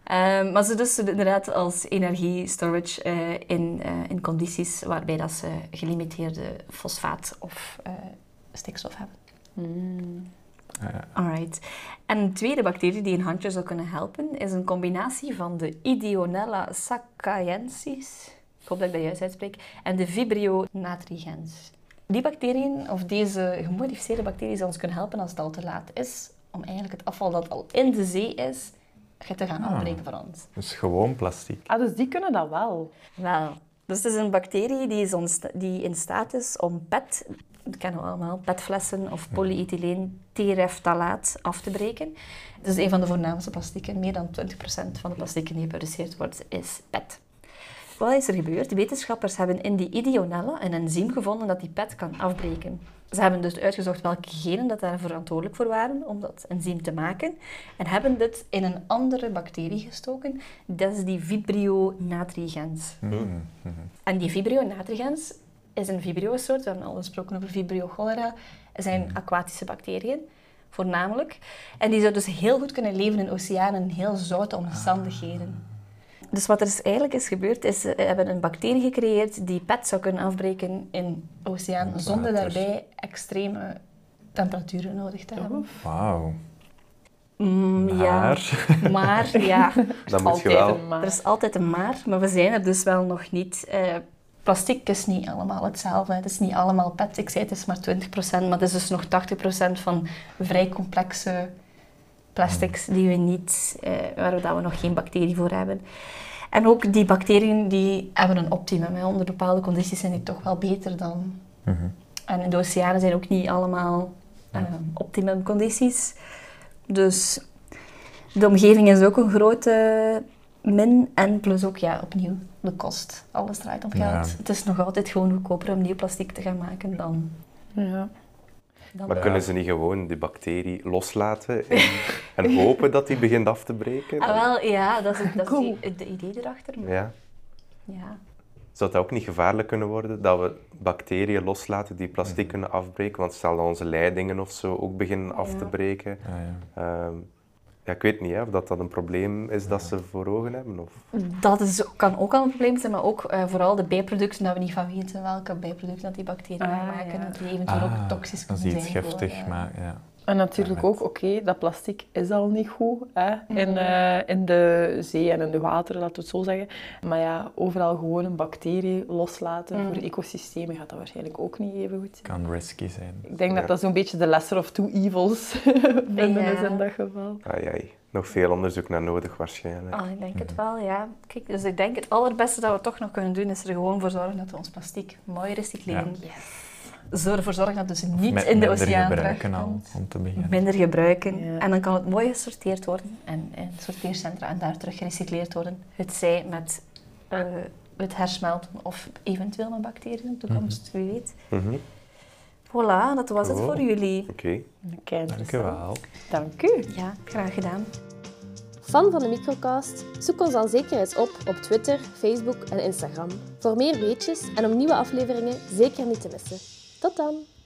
Ehm, 0.07 0.51
maar 0.51 0.63
ze 0.63 0.75
dus 0.75 0.95
doen 0.95 1.07
inderdaad 1.07 1.53
als 1.53 1.89
energie-storage 1.89 3.01
eh, 3.01 3.33
in, 3.47 3.81
eh, 3.83 4.09
in 4.09 4.21
condities 4.21 4.83
waarbij 4.83 5.17
dat 5.17 5.31
ze 5.31 5.47
gelimiteerde 5.71 6.55
fosfaat 6.69 7.35
of 7.39 7.79
eh, 7.83 7.91
stikstof 8.53 8.95
hebben. 8.95 9.15
Ja. 10.81 11.07
Alright. 11.13 11.59
En 12.05 12.17
een 12.17 12.33
tweede 12.33 12.63
bacterie 12.63 13.01
die 13.01 13.17
een 13.17 13.23
handje 13.23 13.51
zou 13.51 13.65
kunnen 13.65 13.87
helpen 13.87 14.37
is 14.37 14.51
een 14.51 14.63
combinatie 14.63 15.35
van 15.35 15.57
de 15.57 15.77
Ideonella 15.81 16.69
sakaiensis, 16.71 18.31
ik 18.61 18.67
hoop 18.67 18.79
dat 18.79 18.87
ik 18.87 18.93
dat 18.93 19.03
juist 19.03 19.21
uitspreek, 19.21 19.79
en 19.83 19.95
de 19.95 20.07
Vibrio 20.07 20.65
natrigens. 20.71 21.71
Die 22.05 22.21
bacteriën, 22.21 22.91
of 22.91 23.03
deze 23.03 23.59
gemodificeerde 23.63 24.23
bacteriën, 24.23 24.57
zou 24.57 24.69
ons 24.69 24.77
kunnen 24.77 24.97
helpen 24.97 25.19
als 25.19 25.29
het 25.29 25.39
al 25.39 25.49
te 25.49 25.63
laat 25.63 25.91
is, 25.93 26.29
om 26.51 26.63
eigenlijk 26.63 26.97
het 26.97 27.05
afval 27.05 27.31
dat 27.31 27.49
al 27.49 27.65
in 27.71 27.91
de 27.91 28.05
zee 28.05 28.33
is, 28.33 28.71
te 29.17 29.47
gaan 29.47 29.63
Ah. 29.63 29.73
afbreken 29.73 30.03
voor 30.03 30.13
ons. 30.27 30.45
Dus 30.53 30.71
gewoon 30.73 31.15
plastic. 31.15 31.59
Ah, 31.65 31.79
dus 31.79 31.95
die 31.95 32.07
kunnen 32.07 32.31
dat 32.31 32.49
wel. 32.49 32.91
Wel, 33.15 33.53
dus 33.85 33.97
het 34.03 34.13
is 34.13 34.19
een 34.19 34.31
bacterie 34.31 34.87
die, 34.87 35.01
is 35.01 35.39
die 35.53 35.81
in 35.81 35.95
staat 35.95 36.33
is 36.33 36.57
om 36.57 36.85
PET, 36.89 37.25
dat 37.63 37.77
kennen 37.77 38.01
we 38.01 38.07
allemaal, 38.07 38.37
PET-flessen 38.45 39.11
of 39.11 39.29
polyethyleen 39.31 40.21
tereftalaat 40.33 41.35
af 41.41 41.61
te 41.61 41.71
breken. 41.71 42.15
Het 42.57 42.67
is 42.67 42.77
een 42.77 42.89
van 42.89 42.99
de 42.99 43.07
voornaamste 43.07 43.49
plastieken. 43.49 43.99
Meer 43.99 44.13
dan 44.13 44.29
20% 44.31 44.99
van 44.99 45.09
de 45.09 45.15
plastieken 45.15 45.53
die 45.53 45.63
geproduceerd 45.63 46.17
wordt 46.17 46.45
is 46.49 46.81
PET. 46.89 47.19
Wat 47.97 48.13
is 48.13 48.27
er 48.27 48.33
gebeurd? 48.33 48.73
Wetenschappers 48.73 49.37
hebben 49.37 49.61
in 49.61 49.75
die 49.75 49.89
Ideonella 49.89 50.63
een 50.63 50.73
enzym 50.73 51.11
gevonden 51.11 51.47
dat 51.47 51.59
die 51.59 51.69
PET 51.69 51.95
kan 51.95 52.19
afbreken. 52.19 52.79
Ze 53.11 53.21
hebben 53.21 53.41
dus 53.41 53.59
uitgezocht 53.59 54.01
welke 54.01 54.29
genen 54.29 54.67
dat 54.67 54.79
daar 54.79 54.99
verantwoordelijk 54.99 55.55
voor 55.55 55.67
waren 55.67 56.07
om 56.07 56.19
dat 56.19 56.45
enzym 56.47 56.81
te 56.81 56.91
maken. 56.91 57.37
En 57.77 57.87
hebben 57.87 58.17
dit 58.17 58.45
in 58.49 58.63
een 58.63 58.83
andere 58.87 59.29
bacterie 59.29 59.79
gestoken. 59.79 60.41
Dat 60.65 60.93
is 60.93 61.03
die 61.03 61.19
Vibrio 61.19 61.95
natrigens. 61.97 62.95
Mm. 62.99 63.11
Mhm. 63.61 63.73
En 64.03 64.17
die 64.17 64.31
Vibrio 64.31 64.61
natrigens 64.61 65.33
is 65.73 65.87
een 65.87 66.01
vibrio-soort. 66.01 66.63
We 66.63 66.69
hebben 66.69 66.87
al 66.87 66.95
gesproken 66.95 67.35
over 67.35 67.49
Vibrio 67.49 67.87
cholera. 67.87 68.33
Zijn 68.75 69.09
aquatische 69.13 69.65
bacteriën, 69.65 70.19
voornamelijk. 70.69 71.37
En 71.77 71.91
die 71.91 71.99
zouden 72.01 72.23
dus 72.23 72.39
heel 72.39 72.59
goed 72.59 72.71
kunnen 72.71 72.95
leven 72.95 73.19
in 73.19 73.29
oceanen 73.29 73.81
in 73.81 73.89
heel 73.89 74.15
zoute 74.15 74.55
omstandigheden. 74.55 75.76
Dus 76.29 76.45
wat 76.45 76.59
er 76.59 76.65
dus 76.65 76.81
eigenlijk 76.81 77.13
is 77.13 77.27
gebeurd, 77.27 77.65
is 77.65 77.81
ze 77.81 77.93
hebben 77.97 78.29
een 78.29 78.39
bacterie 78.39 78.81
gecreëerd 78.81 79.47
die 79.47 79.59
PET 79.59 79.87
zou 79.87 80.01
kunnen 80.01 80.23
afbreken 80.23 80.87
in 80.91 81.29
oceaan, 81.43 81.93
zonder 81.95 82.33
daarbij 82.33 82.85
extreme 82.95 83.75
temperaturen 84.33 84.95
nodig 84.95 85.25
te 85.25 85.33
hebben. 85.33 85.67
Wauw. 85.83 86.33
Mm, 87.37 87.89
ja, 87.89 88.19
Maar... 88.19 88.57
maar 88.91 89.41
ja, 89.41 89.71
Dan 90.05 90.23
moet 90.23 90.41
je 90.41 90.49
Altijd 90.49 90.53
wel... 90.53 90.75
een 90.75 90.87
maar. 90.87 91.01
er 91.01 91.07
is 91.07 91.23
altijd 91.23 91.55
een 91.55 91.69
maar, 91.69 92.01
maar 92.05 92.19
we 92.19 92.27
zijn 92.27 92.53
er 92.53 92.63
dus 92.63 92.83
wel 92.83 93.03
nog 93.03 93.31
niet. 93.31 93.65
Eh, 93.69 93.95
plastic 94.43 94.89
is 94.89 95.05
niet 95.05 95.27
allemaal 95.29 95.63
hetzelfde. 95.63 96.13
Het 96.13 96.25
is 96.25 96.39
niet 96.39 96.53
allemaal 96.53 96.91
PET. 96.91 97.17
Ik 97.17 97.29
zei 97.29 97.43
het 97.43 97.53
is 97.53 97.65
maar 97.65 97.77
20%, 97.77 98.31
maar 98.31 98.59
het 98.59 98.61
is 98.61 98.71
dus 98.71 98.89
nog 98.89 99.05
80% 99.05 99.07
van 99.71 100.07
vrij 100.39 100.69
complexe 100.69 101.49
plastics 102.37 102.85
die 102.85 103.07
we 103.07 103.15
niet, 103.15 103.77
eh, 103.79 103.91
waar 104.15 104.35
we, 104.35 104.41
dat 104.41 104.55
we 104.55 104.61
nog 104.61 104.79
geen 104.79 104.93
bacterie 104.93 105.35
voor 105.35 105.49
hebben. 105.49 105.81
En 106.49 106.67
ook 106.67 106.93
die 106.93 107.05
bacteriën 107.05 107.67
die 107.67 108.11
hebben 108.13 108.37
een 108.37 108.51
optimum. 108.51 108.95
Hè. 108.95 109.05
Onder 109.05 109.25
bepaalde 109.25 109.61
condities 109.61 109.99
zijn 109.99 110.11
die 110.11 110.23
toch 110.23 110.43
wel 110.43 110.55
beter 110.55 110.97
dan. 110.97 111.33
Mhm. 111.63 111.87
En 112.25 112.41
in 112.41 112.49
de 112.49 112.57
oceanen 112.57 113.01
zijn 113.01 113.13
ook 113.13 113.27
niet 113.29 113.49
allemaal 113.49 114.13
eh, 114.51 114.61
optimum 114.93 115.43
condities. 115.43 116.15
Dus 116.85 117.39
de 118.33 118.47
omgeving 118.47 118.89
is 118.89 119.01
ook 119.01 119.17
een 119.17 119.29
grote 119.29 120.23
min. 120.61 121.11
En 121.13 121.39
plus 121.39 121.65
ook, 121.65 121.77
ja, 121.77 121.99
opnieuw, 122.03 122.37
de 122.59 122.71
kost. 122.71 123.25
Alles 123.31 123.57
draait 123.57 123.83
om 123.83 123.91
geld. 123.91 124.27
Ja. 124.29 124.37
Het 124.37 124.49
is 124.49 124.63
nog 124.63 124.79
altijd 124.79 125.09
gewoon 125.09 125.31
goedkoper 125.31 125.71
om 125.71 125.81
nieuw 125.81 125.95
plastic 125.95 126.31
te 126.31 126.41
gaan 126.41 126.57
maken 126.57 126.97
dan... 126.97 127.29
Ja. 127.73 128.09
Dan 128.93 129.07
Maar 129.07 129.15
Ja. 129.15 129.21
kunnen 129.21 129.41
ze 129.41 129.53
niet 129.53 129.65
gewoon 129.65 130.07
die 130.07 130.17
bacterie 130.17 130.81
loslaten 130.89 131.69
en, 131.69 131.81
en 132.35 132.55
hopen 132.55 132.91
dat 132.91 133.07
die 133.07 133.17
begint 133.17 133.47
af 133.47 133.63
te 133.63 133.73
breken? 133.73 134.19
Ah, 134.19 134.41
wel, 134.43 134.61
ja, 134.71 135.01
dat 135.01 135.13
is, 135.19 135.33
dat 135.35 135.45
is 135.45 135.51
Cool. 135.53 135.77
het 135.79 136.01
idee 136.01 136.31
erachter. 136.39 136.79
Maar, 136.79 136.89
Ja. 136.91 137.11
ja. 137.83 138.17
Zou 138.71 138.91
het 138.91 138.99
ook 138.99 139.11
niet 139.11 139.23
gevaarlijk 139.23 139.67
kunnen 139.67 139.87
worden 139.87 140.21
dat 140.21 140.39
we 140.39 140.55
bacteriën 140.71 141.43
loslaten 141.43 141.95
die 141.95 142.07
plastic 142.07 142.47
kunnen 142.47 142.71
afbreken? 142.71 143.19
Want 143.19 143.33
stel 143.33 143.55
dat 143.55 143.65
onze 143.65 143.85
leidingen 143.85 144.39
of 144.39 144.51
zo 144.51 144.75
ook 144.75 144.97
beginnen 144.97 145.35
af 145.35 145.51
te 145.51 145.57
Ja. 145.63 145.69
breken. 145.69 146.19
Ah, 146.73 147.07
ja. 147.87 147.93
Ik 147.93 148.01
weet 148.01 148.21
niet 148.21 148.31
hè, 148.31 148.41
of 148.41 148.49
dat, 148.49 148.67
dat 148.67 148.79
een 148.79 148.87
probleem 148.87 149.49
is 149.49 149.67
dat 149.67 149.83
ze 149.83 149.99
voor 149.99 150.25
ogen 150.27 150.53
hebben. 150.53 150.79
Of... 150.79 150.91
Dat 151.39 151.61
is, 151.61 151.83
kan 151.95 152.17
ook 152.17 152.33
al 152.33 152.43
een 152.43 152.49
probleem 152.49 152.77
zijn, 152.77 152.91
maar 152.91 153.03
ook 153.03 153.23
eh, 153.23 153.43
vooral 153.47 153.75
de 153.75 153.83
bijproducten, 153.83 154.43
dat 154.43 154.53
we 154.53 154.59
niet 154.59 154.73
van 154.73 154.95
weten 154.95 155.23
welke 155.23 155.55
bijproducten 155.55 156.03
dat 156.05 156.15
die 156.15 156.23
bacteriën 156.23 156.61
Ah, 156.61 156.87
maken. 156.87 157.19
ja. 157.19 157.25
Dat 157.25 157.37
die 157.37 157.47
eventueel 157.51 157.81
ook 157.83 157.89
Ah, 157.89 158.07
toxisch 158.07 158.47
dat 158.47 158.59
kunnen 158.59 158.77
is 158.77 158.83
zijn. 158.83 158.97
iets 159.03 159.09
voor, 159.11 159.19
giftig, 159.19 159.41
eh, 159.43 159.47
maar 159.47 159.71
ja. 159.77 159.95
En 160.27 160.37
natuurlijk 160.37 160.83
ook, 160.83 161.03
oké, 161.03 161.41
dat 161.43 161.59
plastic 161.59 162.05
is 162.11 162.31
al 162.31 162.47
niet 162.47 162.69
goed 162.69 163.01
hè, 163.13 163.31
in, 163.47 163.69
Mhm. 163.69 163.77
eh, 163.77 164.29
in 164.29 164.45
de 164.45 164.97
zee 165.01 165.31
en 165.31 165.41
in 165.41 165.51
de 165.51 165.59
wateren, 165.59 166.01
laten 166.01 166.15
we 166.15 166.21
het 166.21 166.29
zo 166.29 166.43
zeggen. 166.43 166.67
Maar 167.07 167.19
ja, 167.19 167.51
overal 167.55 167.95
gewoon 167.95 168.25
een 168.25 168.35
bacterie 168.35 169.05
loslaten 169.07 169.77
Mhm. 169.79 169.93
voor 169.93 170.03
ecosystemen 170.03 170.75
gaat 170.75 170.89
dat 170.89 170.97
waarschijnlijk 170.97 171.39
ook 171.39 171.59
niet 171.59 171.73
even 171.75 171.99
goed 171.99 172.19
zijn. 172.23 172.41
Kan 172.41 172.51
risky 172.51 172.87
zijn. 172.87 173.13
Ik 173.21 173.37
denk 173.37 173.51
Ja. 173.51 173.57
dat 173.59 173.67
dat 173.67 173.79
zo'n 173.79 173.93
beetje 173.93 174.17
de 174.17 174.27
lesser 174.27 174.57
of 174.57 174.71
two 174.71 174.87
evils 174.93 175.39
vinden 176.15 176.43
Ja. 176.43 176.49
is 176.51 176.61
in 176.69 176.77
dat 176.77 176.91
geval. 176.91 177.37
Ai, 177.43 177.65
ai. 177.67 177.91
Nog 178.09 178.27
veel 178.27 178.51
onderzoek 178.51 178.89
naar 178.89 179.01
nodig 179.01 179.37
waarschijnlijk. 179.37 179.95
Ah, 179.95 180.11
ik 180.11 180.19
denk 180.19 180.39
het 180.39 180.55
wel, 180.55 180.77
ja. 180.77 181.07
Kijk, 181.27 181.47
dus 181.47 181.63
ik 181.63 181.77
denk 181.77 181.95
het 181.95 182.09
allerbeste 182.09 182.61
dat 182.61 182.71
we 182.75 182.81
toch 182.81 182.99
nog 182.99 183.11
kunnen 183.11 183.33
doen, 183.33 183.49
is 183.49 183.63
er 183.65 183.73
gewoon 183.73 183.99
voor 183.99 184.11
zorgen 184.11 184.37
dat 184.37 184.49
we 184.51 184.57
ons 184.57 184.69
plastic 184.69 185.17
mooi 185.23 185.53
recycleren. 185.53 186.15
Zorg 187.11 187.37
ervoor 187.37 187.53
zorgen 187.53 187.75
dat 187.75 187.89
het 187.89 187.99
dus 187.99 188.09
niet 188.19 188.33
Met 188.33 188.43
in 188.43 188.59
de 188.59 188.67
minder 188.67 188.69
oceaan 188.69 189.07
gebruiken 189.07 189.53
al, 189.53 189.81
om 189.93 190.07
te 190.07 190.17
beginnen. 190.17 190.49
Minder 190.49 190.73
gebruiken. 190.73 191.43
Ja. 191.43 191.59
En 191.59 191.69
dan 191.69 191.79
kan 191.79 191.93
het 191.93 192.09
mooi 192.09 192.27
gesorteerd 192.27 192.85
worden 192.85 193.17
en 193.23 193.51
in 193.55 193.69
sorteercentra 193.79 194.47
en 194.47 194.57
daar 194.57 194.77
terug 194.77 194.97
gerecycleerd 194.97 195.53
worden. 195.53 195.83
Het 195.95 196.13
zij 196.13 196.45
met 196.49 196.81
eh, 197.27 197.39
het 197.97 198.15
hersmelten 198.15 198.69
of 198.81 199.09
eventueel 199.23 199.69
met 199.69 199.81
bacteriën 199.81 200.25
in 200.25 200.37
de 200.39 200.47
toekomst, 200.47 200.89
wie 200.91 201.11
weet. 201.11 201.33
Mhm. 201.49 201.75
Voilà, 202.67 203.15
dat 203.15 203.29
was 203.29 203.47
het 203.47 203.57
voor 203.57 203.81
jullie. 203.81 204.25
Oké. 204.29 204.59
Kei 205.03 205.25
Dank 205.25 205.51
u 205.51 205.57
wel. 205.57 205.97
Dank 206.29 206.61
u. 206.61 206.83
Ja, 206.95 207.13
graag 207.23 207.53
gedaan. 207.53 207.85
Fan 208.81 209.11
van 209.11 209.19
de 209.19 209.27
Microcast? 209.27 210.05
Zoek 210.19 210.41
ons 210.41 210.51
dan 210.51 210.69
zeker 210.69 210.99
eens 210.99 211.15
op 211.15 211.29
op 211.47 211.55
Twitter, 211.55 211.99
Facebook 211.99 212.63
en 212.71 212.83
Instagram. 212.83 213.27
Voor 213.59 213.75
meer 213.75 213.99
weetjes 213.99 214.53
en 214.55 214.65
om 214.65 214.77
nieuwe 214.77 214.95
afleveringen 214.95 215.55
zeker 215.73 216.05
niet 216.05 216.21
te 216.21 216.29
missen. 216.31 216.76
Tot 216.99 217.15
dan! 217.17 217.56